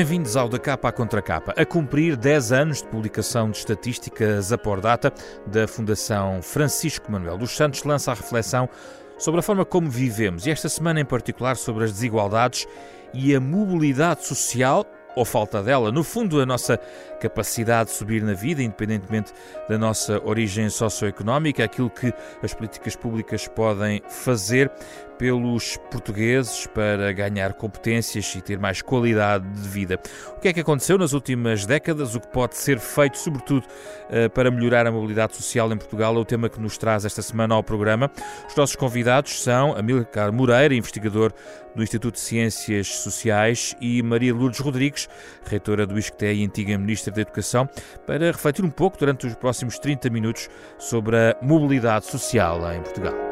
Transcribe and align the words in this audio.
Bem-vindos 0.00 0.34
ao 0.34 0.48
Da 0.48 0.58
Capa 0.58 0.88
à 0.88 0.92
Contra 0.92 1.20
Capa. 1.20 1.52
A 1.58 1.66
cumprir 1.66 2.16
10 2.16 2.52
anos 2.52 2.78
de 2.80 2.88
publicação 2.88 3.50
de 3.50 3.58
estatísticas 3.58 4.50
a 4.50 4.56
por 4.56 4.80
data 4.80 5.12
da 5.46 5.68
Fundação 5.68 6.40
Francisco 6.40 7.12
Manuel 7.12 7.36
dos 7.36 7.54
Santos 7.54 7.84
lança 7.84 8.10
a 8.10 8.14
reflexão 8.14 8.66
sobre 9.18 9.40
a 9.40 9.42
forma 9.42 9.62
como 9.62 9.90
vivemos 9.90 10.46
e 10.46 10.50
esta 10.50 10.70
semana 10.70 11.00
em 11.00 11.04
particular 11.04 11.54
sobre 11.54 11.84
as 11.84 11.92
desigualdades 11.92 12.66
e 13.12 13.34
a 13.34 13.40
mobilidade 13.40 14.24
social 14.24 14.86
ou 15.14 15.24
falta 15.26 15.62
dela. 15.62 15.92
No 15.92 16.02
fundo, 16.02 16.40
a 16.40 16.46
nossa 16.46 16.78
capacidade 17.20 17.90
de 17.90 17.96
subir 17.96 18.22
na 18.22 18.32
vida, 18.32 18.62
independentemente 18.62 19.34
da 19.68 19.76
nossa 19.76 20.18
origem 20.24 20.70
socioeconómica, 20.70 21.62
aquilo 21.62 21.90
que 21.90 22.10
as 22.42 22.54
políticas 22.54 22.96
públicas 22.96 23.46
podem 23.48 24.00
fazer 24.08 24.70
pelos 25.20 25.76
portugueses 25.90 26.66
para 26.68 27.12
ganhar 27.12 27.52
competências 27.52 28.34
e 28.34 28.40
ter 28.40 28.58
mais 28.58 28.80
qualidade 28.80 29.46
de 29.50 29.68
vida. 29.68 30.00
O 30.34 30.40
que 30.40 30.48
é 30.48 30.52
que 30.54 30.60
aconteceu 30.60 30.96
nas 30.96 31.12
últimas 31.12 31.66
décadas? 31.66 32.14
O 32.14 32.20
que 32.20 32.28
pode 32.28 32.56
ser 32.56 32.78
feito, 32.78 33.18
sobretudo, 33.18 33.66
eh, 34.08 34.30
para 34.30 34.50
melhorar 34.50 34.86
a 34.86 34.90
mobilidade 34.90 35.36
social 35.36 35.70
em 35.70 35.76
Portugal? 35.76 36.16
É 36.16 36.18
o 36.18 36.24
tema 36.24 36.48
que 36.48 36.58
nos 36.58 36.78
traz 36.78 37.04
esta 37.04 37.20
semana 37.20 37.54
ao 37.54 37.62
programa. 37.62 38.10
Os 38.48 38.56
nossos 38.56 38.74
convidados 38.74 39.42
são 39.42 39.76
Amílcar 39.76 40.32
Moreira, 40.32 40.74
investigador 40.74 41.34
do 41.76 41.82
Instituto 41.82 42.14
de 42.14 42.20
Ciências 42.20 42.86
Sociais, 42.88 43.76
e 43.78 44.02
Maria 44.02 44.32
Lourdes 44.32 44.60
Rodrigues, 44.60 45.06
reitora 45.44 45.86
do 45.86 45.98
ISCTE 45.98 46.32
e 46.32 46.44
antiga 46.46 46.78
Ministra 46.78 47.12
da 47.12 47.20
Educação, 47.20 47.68
para 48.06 48.32
refletir 48.32 48.64
um 48.64 48.70
pouco 48.70 48.96
durante 48.96 49.26
os 49.26 49.34
próximos 49.34 49.78
30 49.78 50.08
minutos 50.08 50.48
sobre 50.78 51.14
a 51.14 51.36
mobilidade 51.42 52.06
social 52.06 52.72
em 52.72 52.80
Portugal. 52.80 53.29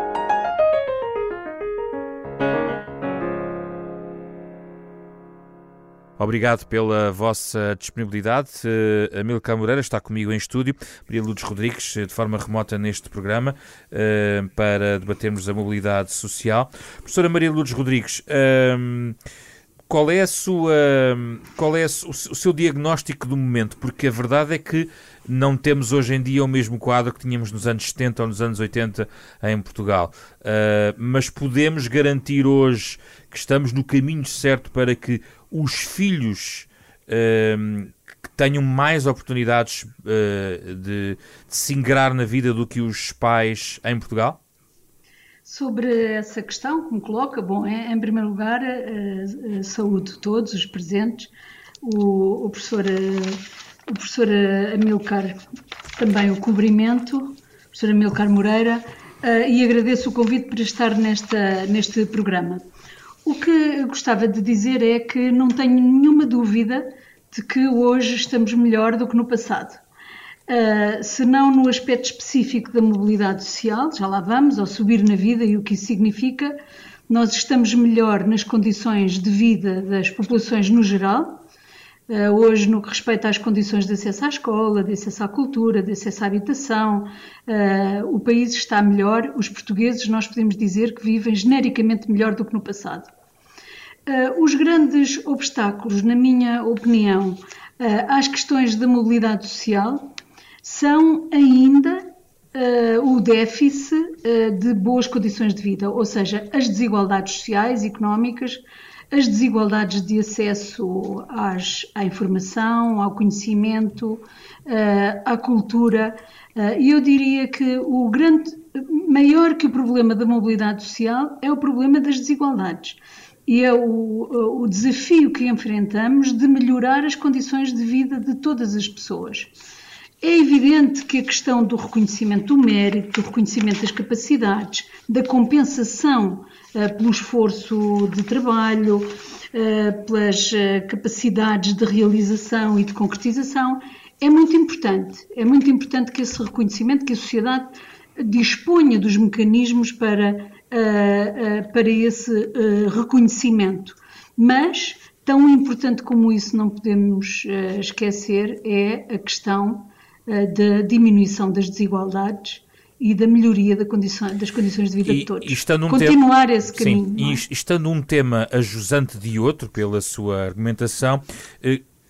Obrigado 6.19 6.67
pela 6.67 7.13
vossa 7.13 7.77
disponibilidade. 7.79 8.51
Uh, 8.65 9.21
Amílcar 9.21 9.57
Moreira 9.57 9.81
está 9.81 10.01
comigo 10.01 10.33
em 10.33 10.37
estúdio, 10.37 10.75
Maria 11.07 11.23
Lourdes 11.23 11.45
Rodrigues, 11.45 11.97
eh, 11.97 12.07
de 12.07 12.13
forma 12.13 12.37
remota 12.37 12.77
neste 12.77 13.09
programa, 13.09 13.55
uh, 13.93 14.49
para 14.57 14.99
debatermos 14.99 15.49
a 15.49 15.55
mobilidade 15.55 16.13
social. 16.13 16.71
Professora 16.99 17.29
Maria 17.29 17.53
Lourdes 17.53 17.73
Rodrigues, 17.73 18.21
uh, 18.21 19.15
qual 19.89 20.11
é 20.11 20.21
a 20.21 20.27
sua 20.27 20.75
qual 21.57 21.75
é 21.75 21.85
o 21.85 21.89
seu 21.89 22.53
diagnóstico 22.53 23.27
do 23.27 23.37
momento? 23.37 23.79
Porque 23.79 24.07
a 24.07 24.11
verdade 24.11 24.55
é 24.55 24.59
que 24.59 24.89
não 25.27 25.57
temos 25.57 25.93
hoje 25.93 26.15
em 26.15 26.23
dia 26.23 26.45
o 26.45 26.49
mesmo 26.49 26.79
quadro 26.79 27.13
que 27.13 27.21
tínhamos 27.21 27.51
nos 27.51 27.67
anos 27.67 27.89
70 27.89 28.23
ou 28.23 28.29
nos 28.29 28.43
anos 28.43 28.61
80 28.61 29.09
em 29.43 29.61
Portugal. 29.61 30.13
Uh, 30.41 30.95
mas 30.99 31.31
podemos 31.31 31.89
garantir 31.89 32.47
hoje 32.47 32.99
que 33.31 33.39
estamos 33.39 33.73
no 33.73 33.83
caminho 33.83 34.25
certo 34.25 34.71
para 34.71 34.95
que 34.95 35.23
os 35.51 35.75
filhos 35.75 36.69
uh, 37.05 37.87
que 38.23 38.31
tenham 38.37 38.63
mais 38.63 39.07
oportunidades 39.07 39.83
uh, 39.83 40.75
de, 40.75 41.17
de 41.17 41.19
se 41.49 41.75
ingrar 41.75 42.15
na 42.15 42.25
vida 42.25 42.53
do 42.53 42.67
que 42.67 42.81
os 42.81 43.13
pais 43.13 43.81
em 43.85 43.99
Portugal? 43.99 44.43
Sobre 45.43 46.13
essa 46.13 46.43
questão 46.43 46.89
que 46.89 46.95
me 46.95 47.01
coloca, 47.01 47.41
bom, 47.41 47.65
é, 47.65 47.91
em 47.91 47.99
primeiro 47.99 48.29
lugar, 48.29 48.61
saúde 49.63 50.19
todos 50.19 50.53
os 50.53 50.67
presentes, 50.67 51.31
o, 51.81 52.45
o 52.45 52.51
professor, 52.51 52.85
o 53.89 53.95
professor 53.95 54.29
Amilcar, 54.75 55.35
também 55.99 56.31
o 56.31 56.37
cobrimento, 56.37 57.35
professor 57.63 57.89
Amilcar 57.89 58.29
Moreira, 58.29 58.85
e 59.49 59.65
agradeço 59.65 60.11
o 60.11 60.13
convite 60.13 60.51
para 60.51 60.61
estar 60.61 60.95
nesta, 60.99 61.65
neste 61.65 62.05
programa. 62.05 62.61
O 63.29 63.35
que 63.35 63.85
gostava 63.85 64.27
de 64.27 64.41
dizer 64.41 64.83
é 64.83 64.99
que 65.01 65.31
não 65.31 65.49
tenho 65.49 65.75
nenhuma 65.75 66.25
dúvida 66.25 66.89
de 67.31 67.43
que 67.43 67.69
hoje 67.69 68.15
estamos 68.15 68.55
melhor 68.55 68.97
do 68.97 69.07
que 69.07 69.15
no 69.15 69.27
passado. 69.27 69.79
Uh, 70.49 71.05
se 71.05 71.27
não 71.27 71.51
no 71.51 71.69
aspecto 71.69 72.07
específico 72.07 72.73
da 72.73 72.81
mobilidade 72.81 73.45
social, 73.45 73.93
já 73.95 74.07
lá 74.07 74.23
vamos, 74.23 74.59
ao 74.59 74.65
subir 74.65 75.07
na 75.07 75.15
vida 75.15 75.45
e 75.45 75.59
o 75.59 75.63
que 75.63 75.75
isso 75.75 75.85
significa, 75.85 76.57
nós 77.07 77.35
estamos 77.35 77.75
melhor 77.75 78.27
nas 78.27 78.43
condições 78.43 79.19
de 79.19 79.29
vida 79.29 79.83
das 79.83 80.09
populações 80.09 80.71
no 80.71 80.83
geral. 80.83 81.45
Uh, 82.09 82.33
hoje, 82.33 82.67
no 82.67 82.81
que 82.81 82.89
respeita 82.89 83.29
às 83.29 83.37
condições 83.37 83.85
de 83.85 83.93
acesso 83.93 84.25
à 84.25 84.29
escola, 84.29 84.83
de 84.83 84.95
acesso 84.95 85.23
à 85.23 85.29
cultura, 85.29 85.83
de 85.83 85.93
acesso 85.93 86.25
à 86.25 86.27
habitação, 86.29 87.05
uh, 87.05 88.07
o 88.07 88.19
país 88.19 88.55
está 88.55 88.81
melhor. 88.81 89.35
Os 89.37 89.51
portugueses, 89.51 90.09
nós 90.09 90.27
podemos 90.27 90.57
dizer 90.57 90.95
que 90.95 91.05
vivem 91.05 91.35
genericamente 91.35 92.11
melhor 92.11 92.35
do 92.35 92.43
que 92.43 92.55
no 92.55 92.63
passado. 92.63 93.18
Uh, 94.09 94.43
os 94.43 94.55
grandes 94.55 95.21
obstáculos, 95.27 96.03
na 96.03 96.15
minha 96.15 96.65
opinião, 96.65 97.33
uh, 97.33 97.39
às 98.09 98.27
questões 98.27 98.75
da 98.75 98.87
mobilidade 98.87 99.47
social 99.47 100.15
são 100.63 101.29
ainda 101.31 102.07
uh, 102.55 103.15
o 103.15 103.21
déficit 103.21 104.17
de 104.59 104.73
boas 104.73 105.07
condições 105.07 105.55
de 105.55 105.63
vida, 105.63 105.91
ou 105.91 106.07
seja, 106.07 106.49
as 106.55 106.67
desigualdades 106.67 107.35
sociais, 107.35 107.85
económicas, 107.85 108.59
as 109.11 109.29
desigualdades 109.29 110.01
de 110.01 110.19
acesso 110.19 111.23
às, 111.29 111.85
à 111.95 112.03
informação, 112.03 113.03
ao 113.03 113.15
conhecimento, 113.15 114.21
à 115.25 115.37
cultura. 115.37 116.15
E 116.79 116.91
eu 116.91 117.01
diria 117.01 117.49
que 117.49 117.79
o 117.79 118.11
grande, 118.11 118.51
maior 119.09 119.55
que 119.55 119.67
o 119.67 119.71
problema 119.71 120.15
da 120.15 120.27
mobilidade 120.27 120.83
social 120.83 121.39
é 121.41 121.51
o 121.51 121.57
problema 121.57 122.01
das 122.01 122.19
desigualdades 122.19 122.97
e 123.49 123.65
é 123.65 123.73
o, 123.73 124.61
o 124.61 124.69
desafio 124.69 125.31
que 125.31 125.49
enfrentamos 125.49 126.37
de 126.37 126.47
melhorar 126.47 127.03
as 127.03 127.15
condições 127.15 127.73
de 127.73 127.83
vida 127.83 128.21
de 128.21 128.35
todas 128.35 128.77
as 128.77 128.87
pessoas. 128.87 129.47
É 130.21 130.39
evidente 130.39 131.07
que 131.07 131.17
a 131.17 131.23
questão 131.23 131.65
do 131.65 131.75
reconhecimento 131.75 132.55
do 132.55 132.59
mérito, 132.59 133.23
do 133.23 133.27
reconhecimento 133.27 133.81
das 133.81 133.91
capacidades, 133.91 134.85
da 135.09 135.23
compensação 135.23 136.45
uh, 136.75 136.97
pelo 136.99 137.11
esforço 137.11 138.11
de 138.15 138.23
trabalho, 138.23 138.99
uh, 138.99 140.05
pelas 140.05 140.53
uh, 140.53 140.87
capacidades 140.87 141.73
de 141.73 141.87
realização 141.87 142.79
e 142.79 142.85
de 142.85 142.93
concretização, 142.93 143.81
é 144.21 144.29
muito 144.29 144.55
importante. 144.55 145.27
É 145.35 145.45
muito 145.47 145.71
importante 145.71 146.13
que 146.13 146.21
esse 146.21 146.43
reconhecimento, 146.43 147.07
que 147.07 147.15
a 147.15 147.17
sociedade 147.17 147.69
disponha 148.23 148.99
dos 148.99 149.17
mecanismos 149.17 149.91
para 149.91 150.51
uh, 150.73 151.73
para 151.73 151.89
esse 151.89 152.31
uh, 152.31 152.89
reconhecimento. 152.89 153.95
Mas, 154.37 154.97
tão 155.25 155.49
importante 155.49 156.03
como 156.03 156.33
isso, 156.33 156.57
não 156.57 156.71
podemos 156.71 157.45
esquecer, 157.81 158.61
é 158.65 159.15
a 159.15 159.19
questão 159.19 159.89
da 160.27 160.83
diminuição 160.83 161.51
das 161.51 161.69
desigualdades 161.69 162.63
e 163.01 163.15
da 163.15 163.27
melhoria 163.27 163.75
da 163.75 163.85
condição, 163.85 164.37
das 164.37 164.51
condições 164.53 164.91
de 164.91 164.97
vida 164.97 165.13
e, 165.13 165.19
de 165.19 165.25
todos. 165.25 165.51
E 165.51 165.67
Continuar 165.89 166.47
tema, 166.47 166.57
esse 166.57 166.73
caminho. 166.73 167.19
Sim, 167.19 167.25
é? 167.25 167.33
e 167.33 167.53
estando 167.53 167.91
um 167.91 168.01
tema 168.01 168.47
ajusante 168.53 169.19
de 169.19 169.41
outro, 169.41 169.69
pela 169.69 170.01
sua 170.01 170.45
argumentação, 170.45 171.21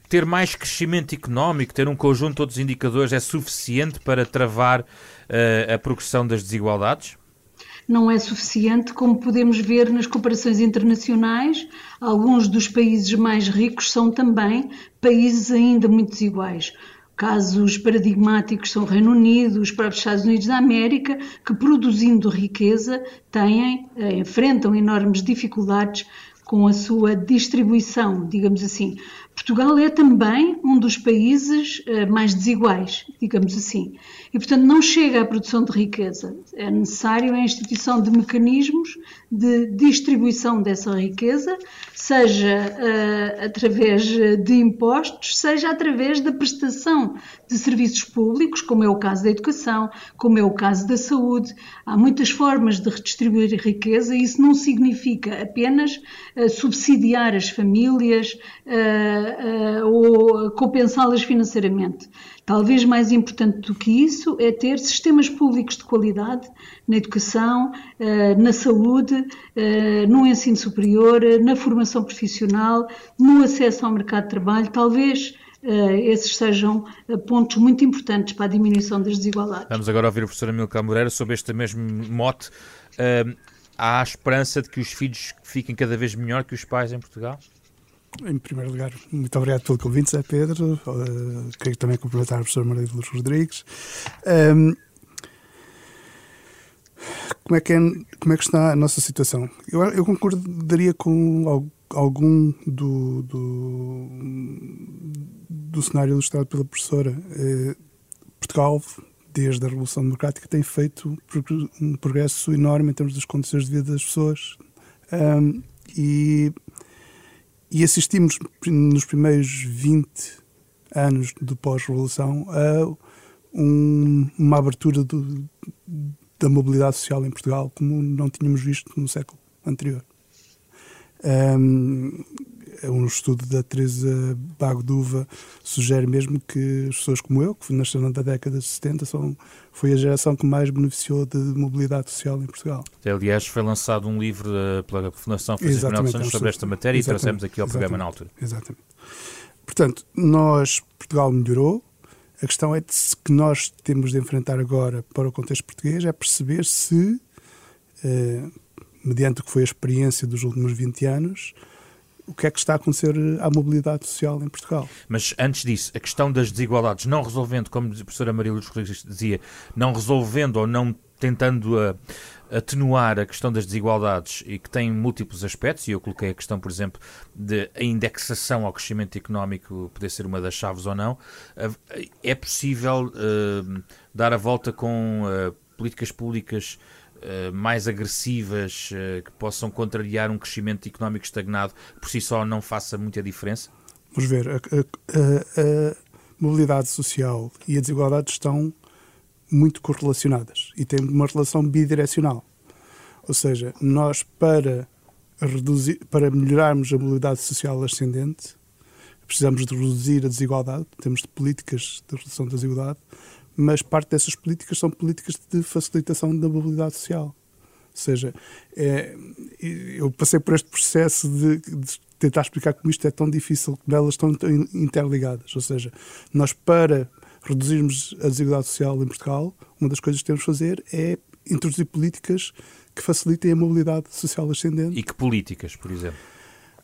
ter 0.07 0.27
mais 0.27 0.55
crescimento 0.55 1.15
económico, 1.15 1.73
ter 1.73 1.89
um 1.89 1.97
conjunto 1.97 2.31
de 2.31 2.37
todos 2.37 2.57
os 2.57 2.61
indicadores 2.61 3.13
é 3.15 3.21
suficiente 3.21 4.01
para 4.01 4.27
travar 4.27 4.85
a 5.73 5.79
progressão 5.79 6.27
das 6.27 6.43
desigualdades? 6.43 7.17
Não 7.89 8.11
é 8.11 8.19
suficiente, 8.19 8.93
como 8.93 9.19
podemos 9.19 9.59
ver 9.59 9.91
nas 9.91 10.07
comparações 10.07 10.61
internacionais, 10.61 11.67
alguns 11.99 12.47
dos 12.47 12.69
países 12.69 13.13
mais 13.15 13.49
ricos 13.49 13.91
são 13.91 14.11
também 14.11 14.69
países 15.01 15.51
ainda 15.51 15.89
muito 15.89 16.11
desiguais. 16.11 16.75
Casos 17.17 17.79
paradigmáticos 17.79 18.71
são 18.71 18.83
o 18.83 18.87
Reino 18.87 19.11
Unido, 19.11 19.61
os 19.61 19.73
próprios 19.73 19.99
Estados 19.99 20.25
Unidos 20.25 20.47
da 20.47 20.59
América, 20.59 21.19
que 21.45 21.55
produzindo 21.55 22.29
riqueza 22.29 23.03
têm, 23.31 23.89
eh, 23.97 24.19
enfrentam 24.19 24.75
enormes 24.75 25.23
dificuldades 25.23 26.07
com 26.45 26.67
a 26.67 26.73
sua 26.73 27.17
distribuição, 27.17 28.27
digamos 28.29 28.63
assim. 28.63 28.97
Portugal 29.39 29.79
é 29.79 29.89
também 29.89 30.59
um 30.65 30.81
dos 30.81 30.99
países 30.99 31.81
uh, 31.87 32.11
mais 32.11 32.35
desiguais, 32.35 33.07
digamos 33.21 33.57
assim. 33.57 33.95
E, 34.35 34.39
portanto, 34.39 34.65
não 34.65 34.83
chega 34.83 35.21
à 35.21 35.25
produção 35.25 35.65
de 35.65 35.71
riqueza. 35.71 36.37
É 36.55 36.69
necessário 36.69 37.33
a 37.33 37.39
instituição 37.39 38.03
de 38.03 38.11
mecanismos 38.11 38.99
de 39.31 39.67
distribuição 39.67 40.61
dessa 40.61 40.93
riqueza, 40.93 41.57
seja 41.95 42.67
uh, 42.67 43.45
através 43.45 44.05
de 44.05 44.55
impostos, 44.55 45.39
seja 45.39 45.71
através 45.71 46.21
da 46.21 46.33
prestação 46.33 47.15
de 47.49 47.57
serviços 47.59 48.05
públicos, 48.05 48.61
como 48.61 48.83
é 48.83 48.89
o 48.89 48.97
caso 48.97 49.23
da 49.23 49.31
educação, 49.31 49.89
como 50.17 50.37
é 50.39 50.43
o 50.43 50.51
caso 50.51 50.87
da 50.89 50.97
saúde. 50.97 51.55
Há 51.87 51.97
muitas 51.97 52.31
formas 52.31 52.81
de 52.81 52.91
redistribuir 52.91 53.55
riqueza 53.63 54.17
e 54.17 54.23
isso 54.23 54.43
não 54.43 54.53
significa 54.53 55.41
apenas 55.41 56.01
uh, 56.37 56.49
subsidiar 56.49 57.37
as 57.37 57.49
famílias 57.49 58.33
uh, 58.67 59.28
ou 59.85 60.51
compensá-las 60.53 61.23
financeiramente. 61.23 62.09
Talvez 62.49 62.83
mais 62.83 63.13
importante 63.13 63.61
do 63.67 63.75
que 63.75 63.91
isso 63.91 64.35
é 64.41 64.51
ter 64.51 64.79
sistemas 64.79 65.29
públicos 65.29 65.77
de 65.77 65.85
qualidade 65.85 66.49
na 66.89 66.97
educação, 66.97 67.73
uh, 68.01 68.43
na 68.43 68.55
saúde, 68.55 69.15
uh, 69.15 70.09
no 70.09 70.27
ensino 70.27 70.57
superior, 70.57 71.21
na 71.43 71.55
formação 71.55 72.03
profissional, 72.03 72.89
no 73.19 73.45
acesso 73.45 73.85
ao 73.85 73.93
mercado 73.93 74.25
de 74.25 74.31
trabalho. 74.31 74.71
Talvez 74.71 75.35
esses 75.61 76.37
sejam 76.37 76.85
pontos 77.27 77.57
muito 77.57 77.85
importantes 77.85 78.33
para 78.33 78.47
a 78.47 78.49
diminuição 78.49 79.03
das 79.03 79.19
desigualdades. 79.19 79.67
Vamos 79.69 79.89
agora 79.89 80.07
ouvir 80.07 80.23
o 80.23 80.27
professor 80.27 80.49
Amilcar 80.51 80.85
Moreira 80.85 81.11
sobre 81.11 81.35
este 81.35 81.53
mesmo 81.53 81.83
mote. 82.09 82.49
há 83.77 84.01
a 84.01 84.03
esperança 84.05 84.63
de 84.63 84.71
que 84.71 84.79
os 84.79 84.93
filhos 84.93 85.35
fiquem 85.43 85.75
cada 85.75 85.97
vez 85.97 86.15
melhor 86.15 86.45
que 86.45 86.55
os 86.55 86.65
pais 86.65 86.93
em 86.93 87.01
Portugal? 87.01 87.41
Em 88.27 88.39
primeiro 88.39 88.73
lugar, 88.73 88.93
muito 89.13 89.37
obrigado 89.37 89.63
pelo 89.63 89.79
convite, 89.79 90.11
Zé 90.11 90.23
Pedro. 90.23 90.81
Uh, 90.87 91.51
queria 91.59 91.77
também 91.77 91.97
cumprimentar 91.97 92.39
a 92.39 92.41
professora 92.41 92.67
Maria 92.67 92.85
de 92.85 92.95
Luz 92.95 93.09
Rodrigues. 93.09 93.65
Um, 94.27 94.75
como, 97.45 97.57
é 97.57 97.61
que 97.61 97.73
é, 97.73 97.79
como 98.19 98.33
é 98.33 98.37
que 98.37 98.43
está 98.43 98.73
a 98.73 98.77
nossa 98.77 99.01
situação? 99.01 99.49
Eu, 99.71 99.83
eu 99.85 100.05
concordaria 100.05 100.93
com 100.95 101.71
algum 101.91 102.53
do, 102.67 103.23
do, 103.23 104.09
do 105.49 105.83
cenário 105.83 106.13
ilustrado 106.13 106.47
pela 106.47 106.65
professora. 106.65 107.11
Uh, 107.11 107.77
Portugal, 108.41 108.83
desde 109.33 109.65
a 109.65 109.69
Revolução 109.69 110.03
Democrática, 110.03 110.49
tem 110.49 110.63
feito 110.63 111.17
um 111.81 111.95
progresso 111.97 112.53
enorme 112.53 112.91
em 112.91 112.95
termos 112.95 113.15
das 113.15 113.25
condições 113.25 113.67
de 113.67 113.77
vida 113.77 113.93
das 113.93 114.05
pessoas. 114.05 114.57
Um, 115.13 115.63
e 115.97 116.53
e 117.71 117.85
assistimos 117.85 118.39
nos 118.67 119.05
primeiros 119.05 119.63
20 119.63 120.09
anos 120.95 121.35
do 121.41 121.55
pós-revolução 121.57 122.47
a 122.49 122.97
um, 123.53 124.29
uma 124.39 124.59
abertura 124.59 125.05
do, 125.05 125.49
da 126.39 126.49
mobilidade 126.49 126.97
social 126.97 127.25
em 127.25 127.31
Portugal 127.31 127.71
como 127.75 128.03
não 128.03 128.31
tínhamos 128.31 128.63
visto 128.63 128.93
no 128.99 129.09
século 129.09 129.39
anterior. 129.67 130.05
Um, 131.25 132.25
um 132.85 133.07
estudo 133.07 133.47
da 133.47 133.63
Teresa 133.63 134.37
Bagduva 134.59 135.27
sugere 135.63 136.07
mesmo 136.07 136.41
que 136.41 136.87
as 136.89 136.99
pessoas 136.99 137.21
como 137.21 137.43
eu, 137.43 137.55
que 137.55 137.73
nasceram 137.73 138.11
na 138.11 138.23
década 138.23 138.59
de 138.59 138.65
70, 138.65 139.05
são, 139.05 139.37
foi 139.73 139.93
a 139.93 139.97
geração 139.97 140.37
que 140.37 140.47
mais 140.47 140.71
beneficiou 140.71 141.27
de 141.27 141.39
mobilidade 141.39 142.11
social 142.11 142.41
em 142.43 142.47
Portugal. 142.47 142.85
Aliás, 143.05 143.47
foi 143.47 143.63
lançado 143.63 144.09
um 144.09 144.19
livro 144.19 144.51
uh, 144.51 144.83
pela 144.85 145.11
Fundação 145.11 145.59
Francisco 145.59 145.87
Manuel 145.91 146.13
Santos 146.13 146.31
sobre 146.31 146.49
esta 146.49 146.67
matéria 146.67 146.99
e 146.99 147.03
trouxemos 147.03 147.43
aqui 147.45 147.61
ao 147.61 147.67
programa 147.67 147.99
na 147.99 148.05
altura. 148.05 148.31
Exatamente. 148.41 148.83
Portanto, 149.65 150.07
nós, 150.17 150.81
Portugal 150.99 151.31
melhorou, 151.31 151.85
a 152.43 152.47
questão 152.47 152.75
é 152.75 152.81
que 152.81 153.33
nós 153.33 153.69
temos 153.83 154.13
de 154.13 154.19
enfrentar 154.19 154.61
agora 154.61 155.05
para 155.13 155.29
o 155.29 155.33
contexto 155.33 155.65
português 155.65 156.05
é 156.05 156.13
perceber 156.13 156.65
se, 156.65 157.21
eh, 158.05 158.45
mediante 159.05 159.41
o 159.41 159.45
que 159.45 159.51
foi 159.51 159.63
a 159.63 159.65
experiência 159.65 160.27
dos 160.27 160.45
últimos 160.45 160.73
20 160.73 161.05
anos, 161.05 161.53
o 162.29 162.35
que 162.35 162.47
é 162.47 162.51
que 162.51 162.59
está 162.59 162.75
a 162.75 162.77
acontecer 162.77 163.15
à 163.41 163.51
mobilidade 163.51 164.07
social 164.07 164.41
em 164.43 164.49
Portugal. 164.49 164.89
Mas 165.09 165.35
antes 165.39 165.63
disso, 165.63 165.91
a 165.95 166.01
questão 166.01 166.31
das 166.31 166.53
desigualdades, 166.53 167.07
não 167.07 167.23
resolvendo, 167.23 167.71
como 167.71 167.93
a 167.93 167.97
professora 167.97 168.33
Maria 168.33 168.53
Luz 168.53 168.67
Rodrigues 168.67 169.03
dizia, 169.03 169.41
não 169.75 169.93
resolvendo 169.93 170.59
ou 170.59 170.67
não 170.67 170.95
tentando 171.19 171.79
a, 171.81 171.97
atenuar 172.51 173.19
a 173.19 173.27
questão 173.27 173.53
das 173.53 173.67
desigualdades 173.67 174.43
e 174.47 174.59
que 174.59 174.71
tem 174.71 174.93
múltiplos 174.93 175.43
aspectos, 175.45 175.89
e 175.89 175.91
eu 175.91 176.01
coloquei 176.01 176.31
a 176.31 176.35
questão, 176.35 176.61
por 176.61 176.71
exemplo, 176.71 177.01
de 177.35 177.71
a 177.75 177.83
indexação 177.83 178.65
ao 178.65 178.73
crescimento 178.73 179.17
económico 179.17 179.91
poder 179.93 180.11
ser 180.11 180.27
uma 180.27 180.41
das 180.41 180.55
chaves 180.55 180.87
ou 180.87 180.95
não, 180.95 181.19
é 182.23 182.35
possível 182.35 183.07
uh, 183.07 183.83
dar 184.15 184.33
a 184.33 184.37
volta 184.37 184.73
com 184.73 185.23
uh, 185.25 185.53
políticas 185.77 186.11
públicas 186.11 186.79
eh, 187.08 187.08
mais 187.53 187.89
agressivas 187.89 188.91
uh, 188.93 189.23
que 189.23 189.31
possam 189.33 189.71
contrariar 189.71 190.31
um 190.31 190.39
crescimento 190.39 190.89
económico 190.89 191.25
estagnado 191.25 191.73
por 192.01 192.09
si 192.09 192.21
só 192.21 192.45
não 192.45 192.63
faça 192.63 192.97
muita 192.97 193.23
diferença? 193.23 193.71
Vamos 194.15 194.31
ver, 194.31 194.49
a, 194.49 194.57
a, 194.57 194.59
a 194.59 195.97
mobilidade 196.39 196.89
social 196.89 197.53
e 197.67 197.77
a 197.77 197.81
desigualdade 197.81 198.31
estão 198.31 198.73
muito 199.51 199.81
correlacionadas 199.81 200.73
e 200.77 200.85
têm 200.85 201.01
uma 201.01 201.27
relação 201.27 201.67
bidirecional. 201.67 202.45
Ou 203.27 203.35
seja, 203.35 203.75
nós 203.81 204.23
para 204.23 204.89
reduzir, 205.41 206.01
para 206.11 206.31
melhorarmos 206.31 206.93
a 206.93 206.99
mobilidade 206.99 207.41
social 207.41 207.83
ascendente, 207.83 208.57
precisamos 209.27 209.67
de 209.67 209.75
reduzir 209.75 210.25
a 210.25 210.29
desigualdade, 210.29 210.87
temos 211.01 211.21
de 211.21 211.29
políticas 211.29 212.03
de 212.09 212.17
redução 212.17 212.47
da 212.47 212.55
desigualdade, 212.55 212.99
mas 213.59 213.83
parte 213.83 214.11
dessas 214.11 214.37
políticas 214.37 214.79
são 214.79 214.89
políticas 214.89 215.35
de 215.51 215.65
facilitação 215.65 216.35
da 216.39 216.49
mobilidade 216.49 216.95
social. 216.95 217.27
Ou 217.27 217.35
seja, 217.93 218.33
é, 218.77 219.17
eu 219.61 220.09
passei 220.13 220.39
por 220.39 220.55
este 220.55 220.71
processo 220.71 221.29
de, 221.29 221.59
de, 221.59 222.01
tentar 222.21 222.43
explicar 222.43 222.73
como 222.73 222.89
isto 222.89 223.05
é 223.09 223.11
tão 223.11 223.29
difícil, 223.29 223.77
como 223.77 223.97
elas 223.97 224.15
estão 224.15 224.31
interligadas. 224.73 225.57
Ou 225.57 225.61
seja, 225.61 225.93
nós 226.33 226.53
para 226.53 227.11
reduzirmos 227.43 228.15
a 228.21 228.29
desigualdade 228.29 228.69
social 228.69 229.03
em 229.03 229.07
Portugal, 229.07 229.53
uma 229.81 229.91
das 229.91 229.99
coisas 229.99 230.23
que 230.23 230.27
temos 230.27 230.43
de 230.43 230.47
fazer 230.47 230.85
é 230.93 231.19
introduzir 231.51 231.87
políticas 231.87 232.53
que 232.95 233.03
facilitem 233.03 233.51
a 233.51 233.57
mobilidade 233.57 234.15
social 234.15 234.49
ascendente. 234.49 234.97
E 234.97 235.03
que 235.03 235.15
políticas, 235.15 235.75
por 235.75 235.91
exemplo? 235.91 236.19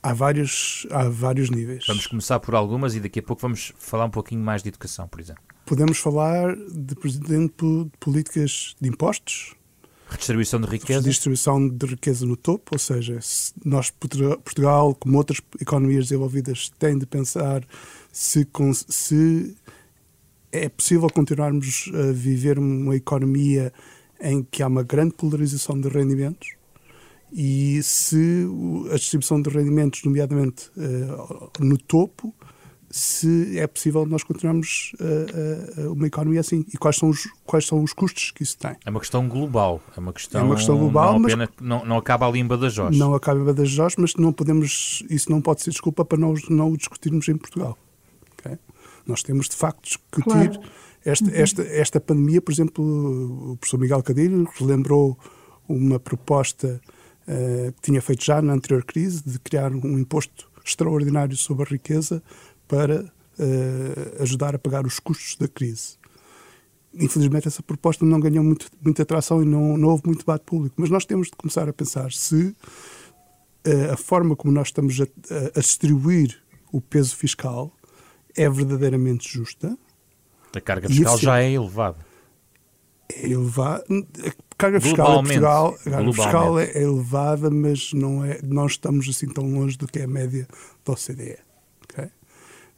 Há 0.03 0.13
vários, 0.13 0.89
há 0.91 1.09
vários 1.09 1.51
níveis. 1.51 1.87
Vamos 1.87 2.09
começar 2.09 2.41
por 2.41 2.57
algumas 2.57 2.97
e 2.97 3.01
daqui 3.01 3.21
a 3.21 3.23
pouco 3.23 3.41
vamos 3.41 3.73
falar 3.79 4.07
um 4.07 4.11
pouquinho 4.11 4.43
mais 4.43 4.61
de 4.61 4.71
educação, 4.71 5.07
por 5.07 5.21
exemplo. 5.21 5.54
Podemos 5.67 5.99
falar 5.99 6.55
de, 6.57 6.95
por 6.95 7.07
exemplo, 7.07 7.85
de 7.85 7.99
políticas 7.99 8.75
de 8.81 8.89
impostos, 8.89 9.55
Redistribuição 10.07 10.61
de 10.61 10.69
riqueza? 10.69 11.01
Redistribuição 11.01 11.69
de 11.69 11.87
riqueza 11.87 12.27
no 12.27 12.37
topo, 12.37 12.75
ou 12.75 12.79
seja, 12.79 13.19
nós, 13.65 13.91
Portugal, 13.91 14.95
como 14.95 15.17
outras 15.17 15.41
economias 15.61 16.05
desenvolvidas, 16.05 16.71
tem 16.79 16.97
de 16.99 17.07
pensar 17.07 17.65
se, 18.13 18.47
se 18.89 19.57
é 20.53 20.69
possível 20.69 21.09
continuarmos 21.11 21.91
a 21.95 22.13
viver 22.13 22.59
uma 22.59 22.95
economia 22.95 23.73
em 24.21 24.45
que 24.45 24.63
há 24.63 24.69
uma 24.69 24.85
grande 24.85 25.15
polarização 25.15 25.81
de 25.81 25.89
rendimentos 25.89 26.51
e 27.33 27.83
se 27.83 28.47
a 28.93 28.95
distribuição 28.95 29.43
de 29.43 29.51
rendimentos, 29.51 30.05
nomeadamente 30.05 30.71
uh, 30.77 31.51
no 31.59 31.77
topo, 31.77 32.33
se 32.95 33.59
é 33.59 33.67
possível 33.67 34.07
nós 34.07 34.23
continuarmos 34.23 34.93
uh, 35.01 35.89
uh, 35.89 35.93
uma 35.95 36.07
economia 36.07 36.39
assim 36.39 36.65
e 36.73 36.79
quais 36.79 36.95
são, 36.95 37.09
os, 37.09 37.29
quais 37.45 37.67
são 37.67 37.83
os 37.83 37.93
custos 37.93 38.31
que 38.31 38.45
isso 38.45 38.57
tem. 38.57 38.77
É 38.87 38.89
uma 38.89 39.01
questão 39.01 39.27
global, 39.27 39.83
é 39.97 39.99
uma 39.99 40.13
questão, 40.13 40.41
é 40.41 40.45
uma 40.45 40.55
questão 40.55 40.79
global, 40.79 41.15
não, 41.15 41.19
mas 41.19 41.35
não, 41.61 41.85
não 41.85 41.97
acaba 41.97 42.25
ali 42.29 42.39
em 42.39 42.47
Badajoz. 42.47 42.97
Não 42.97 43.13
acaba 43.13 43.41
em 43.41 43.45
Badajoz, 43.45 43.97
mas 43.99 44.15
não 44.15 44.33
podemos, 44.33 45.03
isso 45.11 45.29
não 45.29 45.41
pode 45.41 45.63
ser 45.63 45.71
desculpa 45.71 46.05
para 46.05 46.17
nós 46.17 46.49
não 46.49 46.71
o 46.71 46.77
discutirmos 46.77 47.29
em 47.29 47.37
Portugal. 47.37 47.77
Okay? 48.39 48.57
Nós 49.05 49.25
temos 49.25 49.49
de 49.49 49.57
facto 49.57 49.83
discutir 49.83 50.23
claro. 50.23 50.61
esta, 51.05 51.31
esta, 51.33 51.63
esta 51.63 52.01
pandemia, 52.01 52.41
por 52.41 52.53
exemplo, 52.53 53.51
o 53.55 53.57
professor 53.57 53.81
Miguel 53.81 54.05
Cadilho 54.05 54.49
relembrou 54.57 55.19
uma 55.69 55.99
proposta 55.99 56.81
uh, 57.27 57.73
que 57.73 57.83
tinha 57.83 58.01
feito 58.01 58.25
já 58.25 58.41
na 58.41 58.53
anterior 58.53 58.85
crise 58.85 59.21
de 59.27 59.37
criar 59.41 59.73
um 59.73 59.99
imposto 59.99 60.49
extraordinário 60.65 61.37
sobre 61.37 61.65
a 61.65 61.67
riqueza 61.69 62.23
para 62.67 63.05
uh, 63.05 64.23
ajudar 64.23 64.55
a 64.55 64.59
pagar 64.59 64.87
os 64.87 64.99
custos 64.99 65.37
da 65.37 65.49
crise. 65.49 65.97
Infelizmente, 66.95 67.49
essa 67.49 67.63
proposta 67.63 68.05
não 68.05 68.21
ganhou 68.21 68.45
muito, 68.45 68.67
muita 68.81 69.03
atração 69.03 69.43
e 69.43 69.45
não, 69.45 69.77
não 69.77 69.89
houve 69.89 70.05
muito 70.07 70.21
debate 70.21 70.45
público. 70.45 70.77
Mas 70.79 70.91
nós 70.91 71.05
temos 71.05 71.29
de 71.29 71.37
começar 71.37 71.69
a 71.69 71.73
pensar 71.73 72.13
se 72.13 72.55
uh, 73.67 73.93
a 73.93 73.97
forma 73.97 74.37
como 74.37 74.53
nós 74.53 74.69
estamos 74.69 75.01
a, 75.01 75.05
a, 75.57 75.61
distribuir 75.61 76.41
o 76.73 76.81
peso 76.81 77.17
fiscal 77.17 77.73
é 78.37 78.49
verdadeiramente 78.49 79.29
justa. 79.29 79.77
A 80.55 80.61
carga 80.61 80.89
fiscal 80.89 81.19
já 81.19 81.41
é 81.41 81.53
elevada. 81.53 81.99
É 83.13 83.27
elevada. 83.29 83.85
A 83.91 84.55
carga 84.57 84.81
fiscal 84.81 85.21
em 85.21 85.25
Portugal 85.25 85.77
carga 85.85 86.13
fiscal 86.13 86.59
é 86.61 86.81
elevada, 86.81 87.51
mas 87.51 87.93
não, 87.93 88.25
é, 88.25 88.41
não 88.43 88.67
estamos 88.67 89.09
assim 89.09 89.27
tão 89.27 89.53
longe 89.53 89.77
do 89.77 89.89
que 89.89 89.99
é 89.99 90.05
a 90.05 90.09
média 90.09 90.47
da 90.85 90.93
OCDE. 90.93 91.39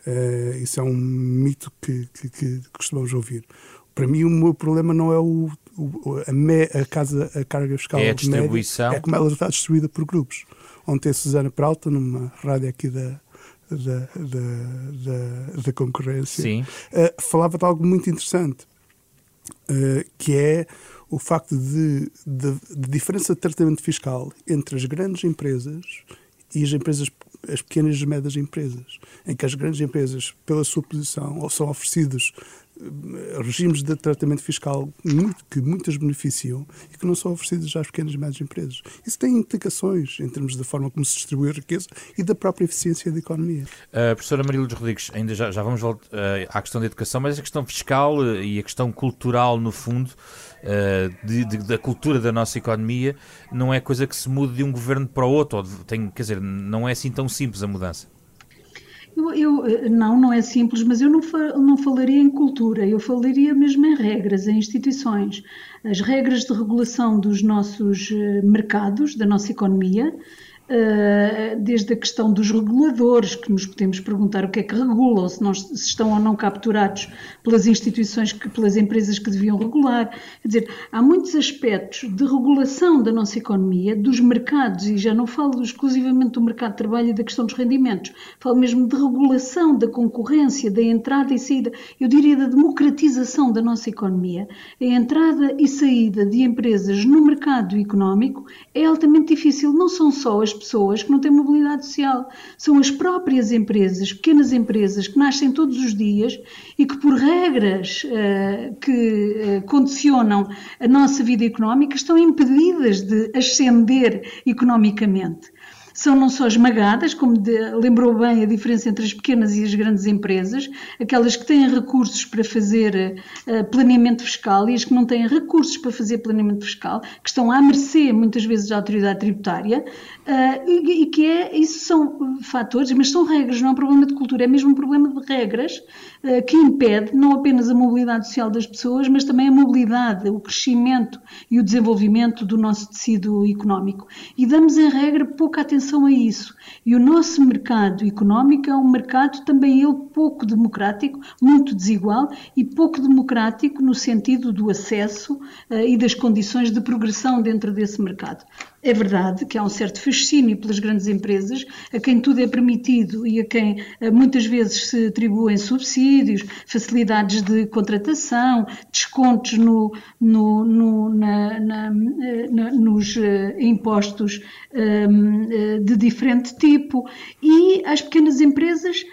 Uh, 0.06 0.56
isso 0.58 0.78
é 0.78 0.82
um 0.82 0.94
mito 0.94 1.72
que, 1.80 2.08
que, 2.14 2.28
que, 2.28 2.62
costumamos 2.72 3.12
ouvir. 3.12 3.44
Para 3.92 4.06
mim, 4.06 4.22
o 4.22 4.30
meu 4.30 4.54
problema 4.54 4.94
não 4.94 5.12
é 5.12 5.18
o, 5.18 5.50
o 5.76 6.22
a, 6.26 6.32
me, 6.32 6.62
a, 6.64 6.84
casa, 6.84 7.30
a 7.34 7.44
carga 7.44 7.76
fiscal 7.76 7.98
é 7.98 8.10
a 8.10 8.14
distribuição. 8.14 8.86
Média, 8.86 8.98
é 8.98 9.00
como 9.00 9.16
ela 9.16 9.28
está 9.28 9.48
distribuída 9.48 9.88
por 9.88 10.04
grupos. 10.04 10.44
Ontem 10.86 11.08
a 11.08 11.14
Susana 11.14 11.50
Peralta, 11.50 11.90
numa 11.90 12.32
rádio 12.36 12.68
aqui 12.68 12.88
da, 12.88 13.20
da, 13.68 13.98
da, 14.14 14.40
da, 14.92 15.62
da 15.64 15.72
concorrência, 15.72 16.60
uh, 16.60 17.22
falava 17.22 17.58
de 17.58 17.64
algo 17.64 17.84
muito 17.84 18.08
interessante, 18.08 18.64
uh, 19.68 20.08
que 20.16 20.36
é 20.36 20.66
o 21.10 21.18
facto 21.18 21.56
de, 21.56 22.10
de, 22.26 22.52
de 22.76 22.90
diferença 22.90 23.34
de 23.34 23.40
tratamento 23.40 23.82
fiscal 23.82 24.32
entre 24.46 24.76
as 24.76 24.84
grandes 24.84 25.24
empresas 25.24 25.84
e 26.54 26.62
as 26.62 26.72
empresas 26.72 27.08
as 27.48 27.62
pequenas 27.62 27.96
e 28.00 28.06
médias 28.06 28.36
empresas, 28.36 28.98
em 29.26 29.34
que 29.34 29.46
as 29.46 29.54
grandes 29.54 29.80
empresas, 29.80 30.34
pela 30.44 30.64
sua 30.64 30.82
posição, 30.82 31.38
ou 31.38 31.50
são 31.50 31.68
oferecidos 31.68 32.32
eh, 32.78 33.42
regimes 33.42 33.82
de 33.82 33.96
tratamento 33.96 34.42
fiscal 34.42 34.88
muito, 35.02 35.44
que 35.50 35.60
muitas 35.60 35.96
beneficiam 35.96 36.66
e 36.92 36.98
que 36.98 37.06
não 37.06 37.14
são 37.14 37.32
oferecidos 37.32 37.74
às 37.74 37.86
pequenas 37.86 38.12
e 38.12 38.18
médias 38.18 38.40
empresas. 38.40 38.82
Isso 39.06 39.18
tem 39.18 39.38
implicações 39.38 40.18
em 40.20 40.28
termos 40.28 40.56
da 40.56 40.64
forma 40.64 40.90
como 40.90 41.04
se 41.04 41.14
distribui 41.14 41.50
a 41.50 41.52
riqueza 41.52 41.86
e 42.18 42.22
da 42.22 42.34
própria 42.34 42.64
eficiência 42.64 43.10
da 43.10 43.18
economia. 43.18 43.64
Uh, 43.64 44.14
professora 44.14 44.42
Marília 44.42 44.66
dos 44.66 44.76
Rodrigues, 44.76 45.10
ainda 45.14 45.34
já, 45.34 45.50
já 45.50 45.62
vamos 45.62 45.80
voltar 45.80 46.06
uh, 46.06 46.48
à 46.50 46.60
questão 46.60 46.80
da 46.80 46.86
educação, 46.86 47.20
mas 47.20 47.38
a 47.38 47.42
questão 47.42 47.64
fiscal 47.64 48.22
e 48.36 48.58
a 48.58 48.62
questão 48.62 48.92
cultural, 48.92 49.58
no 49.58 49.72
fundo, 49.72 50.10
uh, 50.10 51.26
de, 51.26 51.44
de, 51.44 51.58
da 51.58 51.78
cultura 51.78 52.20
da 52.20 52.30
nossa 52.30 52.58
economia, 52.58 53.16
não 53.50 53.72
é 53.72 53.80
coisa 53.80 54.06
que 54.06 54.14
se 54.14 54.28
mude 54.28 54.54
de 54.54 54.62
um 54.62 54.70
governo 54.70 55.06
para 55.06 55.24
o 55.24 55.30
outro. 55.30 55.62
Tem, 55.86 56.10
quer 56.10 56.22
dizer, 56.22 56.40
não 56.40 56.88
é 56.88 56.92
assim 56.92 57.10
tão 57.10 57.28
simples 57.36 57.62
a 57.62 57.66
mudança. 57.66 58.08
Eu, 59.16 59.32
eu, 59.32 59.66
eh, 59.66 59.88
não, 59.88 60.20
não 60.20 60.32
é 60.32 60.42
simples, 60.42 60.82
mas 60.82 61.00
eu 61.00 61.08
não, 61.08 61.20
não 61.58 61.76
falaria 61.76 62.20
em 62.20 62.28
cultura, 62.28 62.86
eu 62.86 62.98
falaria 62.98 63.54
mesmo 63.54 63.86
em 63.86 63.94
regras, 63.94 64.46
em 64.46 64.58
instituições. 64.58 65.42
As 65.82 66.00
regras 66.00 66.44
de 66.44 66.52
regulação 66.52 67.18
dos 67.18 67.42
nossos 67.42 68.10
eh, 68.12 68.42
mercados, 68.42 69.14
da 69.14 69.24
nossa 69.24 69.50
economia, 69.52 70.14
desde 71.60 71.92
a 71.92 71.96
questão 71.96 72.32
dos 72.32 72.50
reguladores, 72.50 73.34
que 73.36 73.52
nos 73.52 73.66
podemos 73.66 74.00
perguntar 74.00 74.44
o 74.44 74.50
que 74.50 74.60
é 74.60 74.62
que 74.62 74.74
regulam, 74.74 75.28
se, 75.28 75.42
nós, 75.42 75.62
se 75.62 75.74
estão 75.74 76.12
ou 76.12 76.18
não 76.18 76.34
capturados 76.34 77.08
pelas 77.42 77.66
instituições, 77.66 78.32
que, 78.32 78.48
pelas 78.48 78.76
empresas 78.76 79.18
que 79.18 79.30
deviam 79.30 79.56
regular. 79.56 80.10
Quer 80.42 80.48
dizer, 80.48 80.70
há 80.90 81.00
muitos 81.00 81.34
aspectos 81.34 82.08
de 82.10 82.24
regulação 82.24 83.02
da 83.02 83.12
nossa 83.12 83.38
economia, 83.38 83.94
dos 83.94 84.18
mercados, 84.18 84.86
e 84.86 84.98
já 84.98 85.14
não 85.14 85.26
falo 85.26 85.62
exclusivamente 85.62 86.32
do 86.32 86.40
mercado 86.40 86.72
de 86.72 86.78
trabalho 86.78 87.08
e 87.08 87.14
da 87.14 87.22
questão 87.22 87.46
dos 87.46 87.54
rendimentos, 87.54 88.12
falo 88.40 88.56
mesmo 88.56 88.88
de 88.88 88.96
regulação 88.96 89.76
da 89.76 89.86
concorrência, 89.86 90.70
da 90.70 90.82
entrada 90.82 91.32
e 91.32 91.38
saída, 91.38 91.70
eu 92.00 92.08
diria 92.08 92.36
da 92.36 92.46
democratização 92.46 93.52
da 93.52 93.62
nossa 93.62 93.88
economia. 93.88 94.48
A 94.80 94.84
entrada 94.84 95.54
e 95.58 95.68
saída 95.68 96.26
de 96.26 96.42
empresas 96.42 97.04
no 97.04 97.24
mercado 97.24 97.76
económico 97.76 98.46
é 98.74 98.84
altamente 98.84 99.34
difícil, 99.34 99.72
não 99.72 99.88
são 99.88 100.10
só 100.10 100.42
as 100.42 100.55
pessoas 100.56 101.02
que 101.02 101.10
não 101.10 101.20
têm 101.20 101.30
mobilidade 101.30 101.86
social. 101.86 102.28
São 102.58 102.78
as 102.78 102.90
próprias 102.90 103.52
empresas, 103.52 104.12
pequenas 104.12 104.52
empresas, 104.52 105.06
que 105.06 105.18
nascem 105.18 105.52
todos 105.52 105.76
os 105.78 105.94
dias 105.94 106.38
e 106.78 106.84
que, 106.84 106.96
por 106.96 107.14
regras 107.14 108.04
uh, 108.04 108.74
que 108.80 109.60
uh, 109.62 109.66
condicionam 109.66 110.48
a 110.80 110.88
nossa 110.88 111.22
vida 111.22 111.44
económica, 111.44 111.96
estão 111.96 112.18
impedidas 112.18 113.02
de 113.02 113.30
ascender 113.36 114.42
economicamente 114.44 115.55
são 115.96 116.14
não 116.14 116.28
só 116.28 116.46
esmagadas, 116.46 117.14
como 117.14 117.38
de, 117.38 117.58
lembrou 117.70 118.14
bem 118.14 118.42
a 118.42 118.46
diferença 118.46 118.88
entre 118.90 119.04
as 119.04 119.14
pequenas 119.14 119.56
e 119.56 119.64
as 119.64 119.74
grandes 119.74 120.04
empresas, 120.04 120.70
aquelas 121.00 121.36
que 121.36 121.46
têm 121.46 121.68
recursos 121.68 122.24
para 122.26 122.44
fazer 122.44 123.16
uh, 123.48 123.64
planeamento 123.64 124.22
fiscal 124.22 124.68
e 124.68 124.74
as 124.74 124.84
que 124.84 124.92
não 124.92 125.06
têm 125.06 125.26
recursos 125.26 125.78
para 125.78 125.90
fazer 125.90 126.18
planeamento 126.18 126.66
fiscal, 126.66 127.00
que 127.00 127.30
estão 127.30 127.50
à 127.50 127.62
mercê 127.62 128.12
muitas 128.12 128.44
vezes 128.44 128.68
da 128.68 128.76
autoridade 128.76 129.20
tributária, 129.20 129.84
uh, 130.26 130.70
e, 130.70 131.02
e, 131.02 131.06
que 131.06 131.24
é, 131.24 131.56
isso 131.56 131.78
são 131.78 132.38
fatores, 132.42 132.92
mas 132.92 133.10
são 133.10 133.24
regras, 133.24 133.62
não 133.62 133.70
é 133.70 133.72
um 133.72 133.74
problema 133.74 134.04
de 134.06 134.14
cultura, 134.14 134.44
é 134.44 134.46
mesmo 134.46 134.70
um 134.70 134.74
problema 134.74 135.08
de 135.08 135.26
regras 135.26 135.78
uh, 136.22 136.44
que 136.46 136.56
impede 136.56 137.16
não 137.16 137.32
apenas 137.32 137.70
a 137.70 137.74
mobilidade 137.74 138.26
social 138.26 138.50
das 138.50 138.66
pessoas, 138.66 139.08
mas 139.08 139.24
também 139.24 139.48
a 139.48 139.52
mobilidade, 139.52 140.28
o 140.28 140.40
crescimento 140.40 141.18
e 141.50 141.58
o 141.58 141.62
desenvolvimento 141.62 142.44
do 142.44 142.58
nosso 142.58 142.90
tecido 142.90 143.46
económico. 143.46 144.06
E 144.36 144.44
damos, 144.44 144.76
em 144.76 144.90
regra, 144.90 145.24
pouca 145.24 145.62
atenção 145.62 145.85
atenção 145.86 146.04
a 146.04 146.10
isso. 146.10 146.54
E 146.84 146.94
o 146.96 146.98
nosso 146.98 147.40
mercado 147.44 148.04
económico 148.04 148.68
é 148.68 148.74
um 148.74 148.90
mercado 148.90 149.44
também 149.44 149.82
ele 149.82 149.94
pouco 149.94 150.44
democrático, 150.44 151.20
muito 151.40 151.74
desigual 151.74 152.28
e 152.56 152.64
pouco 152.64 153.00
democrático 153.00 153.80
no 153.80 153.94
sentido 153.94 154.52
do 154.52 154.68
acesso 154.68 155.34
uh, 155.70 155.74
e 155.74 155.96
das 155.96 156.14
condições 156.14 156.70
de 156.70 156.80
progressão 156.80 157.40
dentro 157.40 157.72
desse 157.72 158.02
mercado. 158.02 158.44
É 158.86 158.94
verdade 158.94 159.44
que 159.46 159.58
há 159.58 159.64
um 159.64 159.68
certo 159.68 160.00
fascínio 160.00 160.56
pelas 160.56 160.78
grandes 160.78 161.08
empresas, 161.08 161.66
a 161.92 161.98
quem 161.98 162.20
tudo 162.20 162.40
é 162.40 162.46
permitido 162.46 163.26
e 163.26 163.40
a 163.40 163.44
quem 163.44 163.80
uh, 164.00 164.12
muitas 164.12 164.46
vezes 164.46 164.90
se 164.90 165.06
atribuem 165.08 165.56
subsídios, 165.56 166.44
facilidades 166.64 167.42
de 167.42 167.66
contratação, 167.66 168.64
descontos 168.92 169.54
no, 169.54 169.92
no, 170.20 170.64
no, 170.64 171.08
na, 171.08 171.58
na, 171.58 171.86
eh, 172.22 172.48
na, 172.48 172.70
nos 172.70 173.16
uh, 173.16 173.58
impostos 173.58 174.40
um, 174.72 175.82
de 175.82 175.96
diferente 175.96 176.56
tipo. 176.56 177.08
E 177.42 177.82
as 177.84 178.00
pequenas 178.00 178.40
empresas 178.40 179.04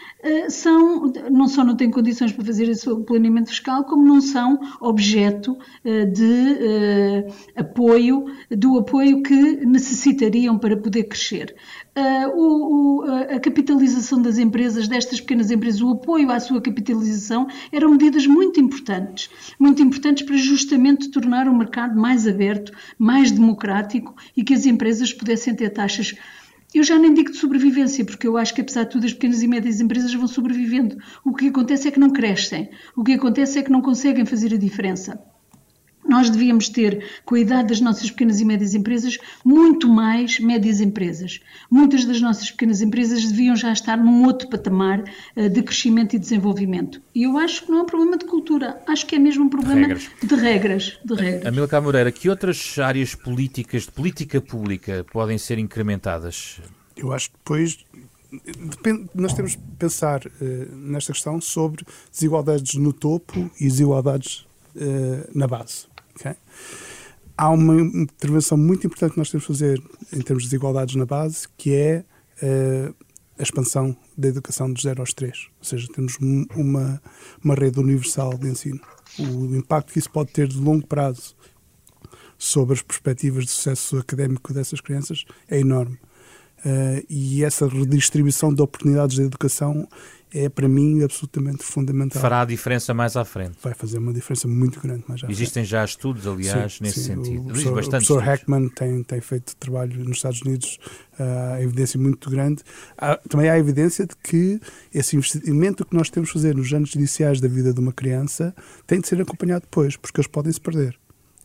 são, 0.50 1.12
não 1.30 1.48
só 1.48 1.64
não 1.64 1.76
têm 1.76 1.92
condições 1.92 2.32
para 2.32 2.46
fazer 2.46 2.70
esse 2.70 2.88
planeamento 3.06 3.50
fiscal, 3.50 3.84
como 3.84 4.06
não 4.06 4.22
são 4.22 4.60
objeto 4.80 5.52
uh, 5.54 6.12
de 6.12 6.24
uh, 6.24 7.34
apoio, 7.56 8.26
do 8.50 8.78
apoio 8.78 9.22
que 9.22 9.66
necessitariam 9.66 10.58
para 10.58 10.78
poder 10.78 11.04
crescer. 11.04 11.56
A 11.96 13.40
capitalização 13.40 14.20
das 14.20 14.40
empresas, 14.40 14.88
destas 14.88 15.22
pequenas 15.22 15.52
empresas, 15.52 15.80
o 15.80 15.92
apoio 15.92 16.32
à 16.32 16.40
sua 16.40 16.60
capitalização, 16.60 17.48
eram 17.72 17.92
medidas 17.92 18.26
muito 18.26 18.60
importantes, 18.60 19.30
muito 19.60 19.80
importantes 19.82 20.26
para 20.26 20.36
justamente 20.36 21.12
tornar 21.12 21.48
o 21.48 21.56
mercado 21.56 21.96
mais 22.00 22.28
aberto, 22.28 22.72
mais 22.98 23.30
democrático 23.30 24.16
e 24.36 24.44
que 24.44 24.56
as 24.56 24.66
empresas 24.66 25.14
pudessem 25.14 25.56
ter 25.56 25.70
taxas 25.70 26.16
eu 26.78 26.84
já 26.84 26.98
nem 26.98 27.14
digo 27.14 27.32
de 27.32 27.38
sobrevivência, 27.38 28.04
porque 28.06 28.28
eu 28.28 28.38
acho 28.38 28.54
que, 28.54 28.62
apesar 28.62 28.84
de 28.84 28.92
tudo, 28.92 29.06
as 29.06 29.14
pequenas 29.14 29.42
e 29.42 29.48
médias 29.48 29.80
empresas 29.80 30.14
vão 30.14 30.28
sobrevivendo. 30.28 30.98
O 31.24 31.34
que 31.34 31.48
acontece 31.48 31.88
é 31.88 31.92
que 31.92 32.00
não 32.00 32.10
crescem. 32.10 32.70
O 32.96 33.04
que 33.04 33.14
acontece 33.14 33.60
é 33.60 33.64
que 33.64 33.72
não 33.72 33.82
conseguem 33.82 34.26
fazer 34.26 34.54
a 34.54 34.58
diferença. 34.58 35.20
Nós 36.08 36.30
devíamos 36.30 36.70
ter, 36.70 37.06
com 37.26 37.36
a 37.36 37.40
idade 37.40 37.70
das 37.70 37.82
nossas 37.82 38.10
pequenas 38.12 38.40
e 38.40 38.46
médias 38.46 38.74
empresas, 38.74 39.18
muito 39.44 39.88
mais 39.88 40.40
médias 40.40 40.82
empresas. 40.82 41.40
Muitas 41.70 42.06
das 42.06 42.22
nossas 42.22 42.52
pequenas 42.52 42.82
empresas 42.82 43.24
deviam 43.26 43.56
já 43.56 43.72
estar 43.72 43.98
num 43.98 44.26
outro 44.26 44.50
patamar 44.50 45.04
uh, 45.36 45.50
de 45.50 45.64
crescimento 45.64 46.16
e 46.16 46.20
desenvolvimento. 46.20 47.02
E 47.16 47.24
eu 47.24 47.38
acho 47.38 47.66
que 47.66 47.72
não 47.72 47.80
é 47.80 47.82
um 47.84 47.86
problema 47.86 48.18
de 48.18 48.26
cultura, 48.26 48.82
acho 48.88 49.06
que 49.06 49.16
é 49.16 49.20
mesmo 49.20 49.46
um 49.46 49.50
problema 49.50 49.88
regras. 49.88 50.10
de 50.22 50.36
regras. 50.36 51.00
De 51.04 51.14
regras. 51.16 51.46
Amilcar 51.46 51.82
Moreira, 51.82 52.12
que 52.12 52.30
outras 52.30 52.78
áreas 52.80 53.16
políticas, 53.16 53.84
de 53.84 53.92
política 53.92 54.42
pública, 54.42 55.06
podem 55.12 55.38
ser 55.38 55.58
incrementadas? 55.58 56.60
Eu 56.96 57.12
acho 57.12 57.30
que 57.30 57.38
depois 57.38 57.78
Depende, 58.58 59.10
nós 59.14 59.34
temos 59.34 59.52
de 59.52 59.60
pensar 59.78 60.26
uh, 60.26 60.76
nesta 60.76 61.14
questão 61.14 61.40
sobre 61.40 61.86
desigualdades 62.12 62.74
no 62.76 62.92
topo 62.92 63.52
e 63.60 63.66
desigualdades 63.66 64.48
uh, 64.76 65.30
na 65.36 65.48
base. 65.48 65.86
Okay? 66.16 66.36
Há 67.38 67.50
uma 67.50 67.82
intervenção 67.82 68.58
muito 68.58 68.86
importante 68.86 69.14
que 69.14 69.18
nós 69.18 69.30
temos 69.30 69.44
de 69.44 69.48
fazer 69.48 69.82
em 70.12 70.22
termos 70.22 70.44
de 70.44 70.50
desigualdades 70.50 70.96
na 70.96 71.06
base, 71.06 71.48
que 71.58 71.74
é 71.74 72.06
uh, 72.44 72.96
a 73.38 73.44
expansão 73.44 73.96
da 74.16 74.28
educação 74.28 74.72
dos 74.72 74.84
0 74.84 75.02
aos 75.02 75.14
3. 75.14 75.48
Ou 75.60 75.66
seja, 75.66 75.88
temos 75.94 76.18
uma, 76.56 77.02
uma 77.44 77.56
rede 77.56 77.80
universal 77.80 78.38
de 78.38 78.48
ensino. 78.48 78.80
O 79.18 79.56
impacto 79.56 79.92
que 79.92 80.00
isso 80.00 80.12
pode 80.12 80.32
ter 80.32 80.48
de 80.48 80.58
longo 80.58 80.86
prazo 80.86 81.36
sobre 82.38 82.74
as 82.74 82.82
perspectivas 82.82 83.46
de 83.46 83.52
sucesso 83.52 83.98
académico 83.98 84.54
dessas 84.54 84.80
crianças 84.80 85.26
é 85.48 85.60
enorme. 85.60 85.98
Uh, 86.60 87.04
e 87.10 87.44
essa 87.44 87.68
redistribuição 87.68 88.54
de 88.54 88.62
oportunidades 88.62 89.16
de 89.16 89.24
educação 89.24 89.88
é 90.34 90.50
para 90.50 90.68
mim 90.68 91.04
absolutamente 91.04 91.64
fundamental. 91.64 92.20
Fará 92.20 92.42
a 92.42 92.46
diferença 92.46 92.94
mais 92.94 93.16
à 93.16 93.24
frente. 93.24 93.56
Vai 93.62 93.74
fazer 93.76 94.00
uma 94.00 94.12
diferença 94.12 94.48
muito 94.48 94.82
grande 94.82 95.04
mais 95.08 95.24
à 95.24 95.28
Existem 95.30 95.64
frente. 95.64 95.70
já 95.70 95.86
estudos, 95.86 96.26
aliás, 96.26 96.74
sim, 96.74 96.84
nesse 96.84 97.02
sim. 97.02 97.16
sentido. 97.16 97.42
O 97.42 97.46
professor, 97.46 97.72
o 97.72 97.90
professor 97.90 98.28
Heckman 98.28 98.70
tem, 98.70 99.04
tem 99.04 99.22
feito 99.22 99.56
trabalho 99.58 100.04
nos 100.04 100.18
Estados 100.18 100.42
Unidos, 100.42 100.80
uh, 101.20 101.62
evidência 101.62 102.00
muito 102.00 102.30
grande. 102.32 102.64
Há, 102.98 103.18
também 103.30 103.48
há 103.48 103.60
evidência 103.60 104.08
de 104.08 104.16
que 104.16 104.60
esse 104.92 105.16
investimento 105.16 105.86
que 105.86 105.96
nós 105.96 106.10
temos 106.10 106.30
de 106.30 106.34
fazer 106.34 106.56
nos 106.56 106.74
anos 106.74 106.96
iniciais 106.96 107.40
da 107.40 107.48
vida 107.48 107.72
de 107.72 107.80
uma 107.80 107.94
criança 107.94 108.56
tem 108.88 109.00
de 109.00 109.08
ser 109.08 109.22
acompanhado 109.22 109.62
depois, 109.62 109.96
porque 109.96 110.20
eles 110.20 110.28
podem 110.28 110.52
se 110.52 110.60
perder. 110.60 110.98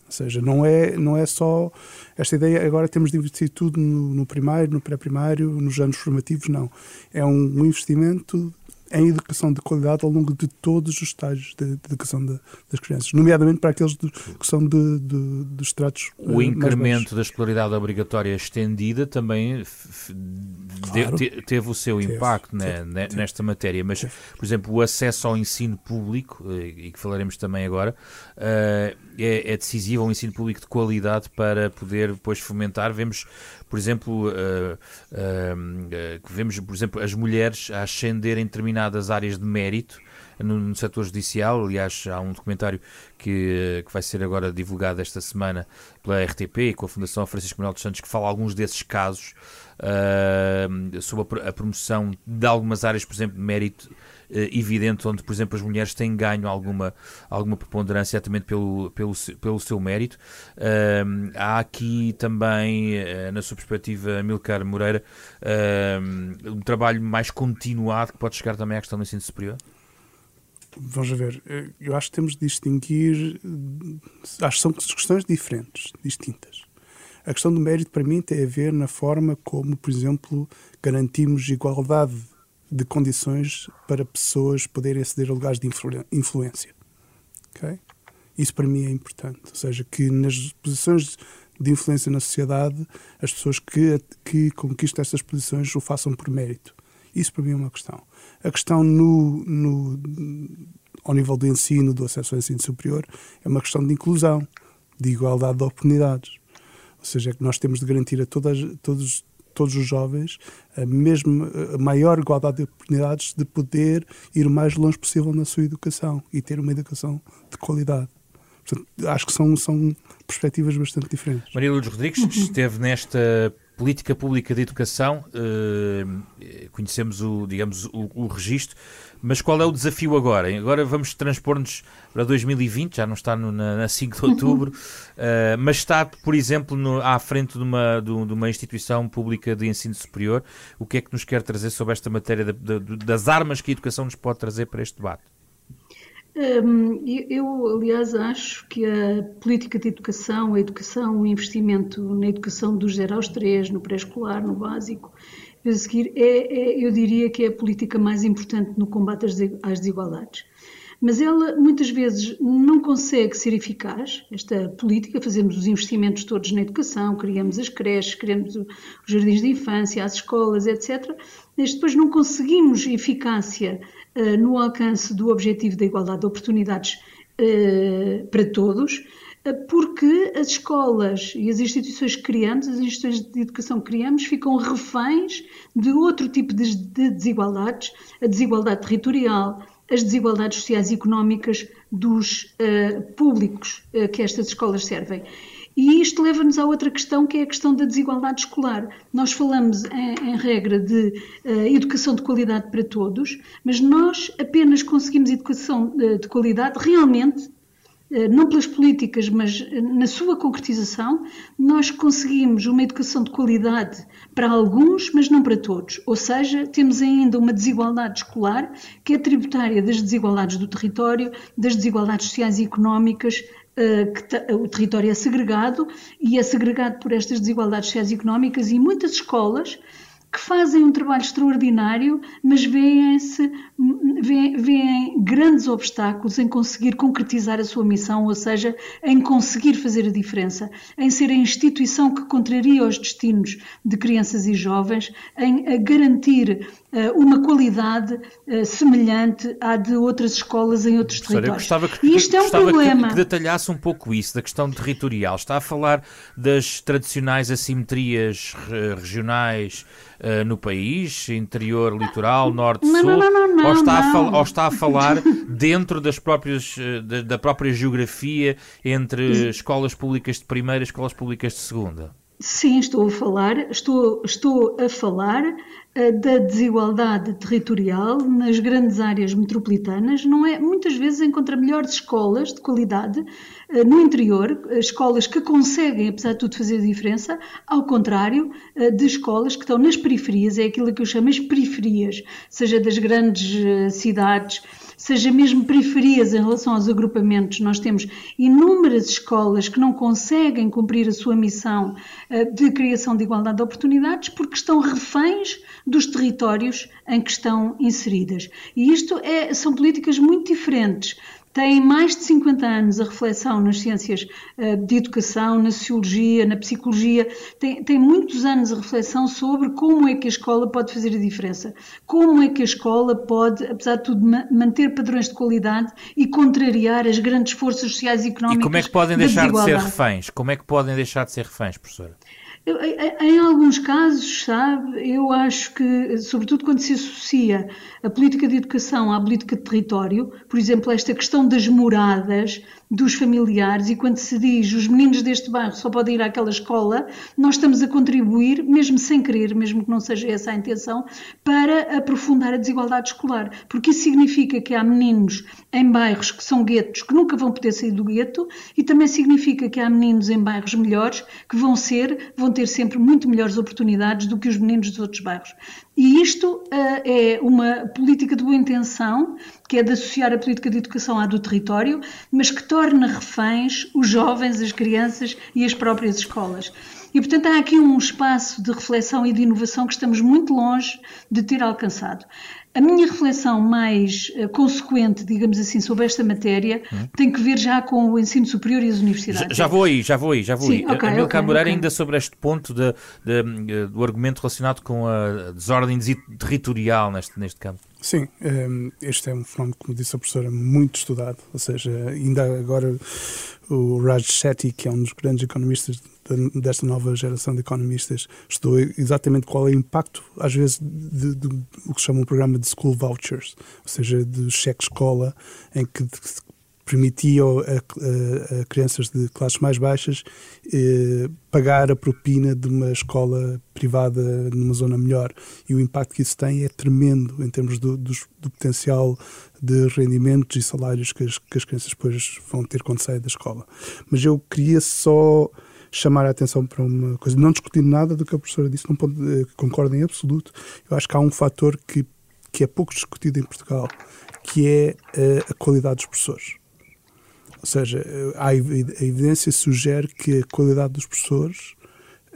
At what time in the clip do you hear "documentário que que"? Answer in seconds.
42.32-43.92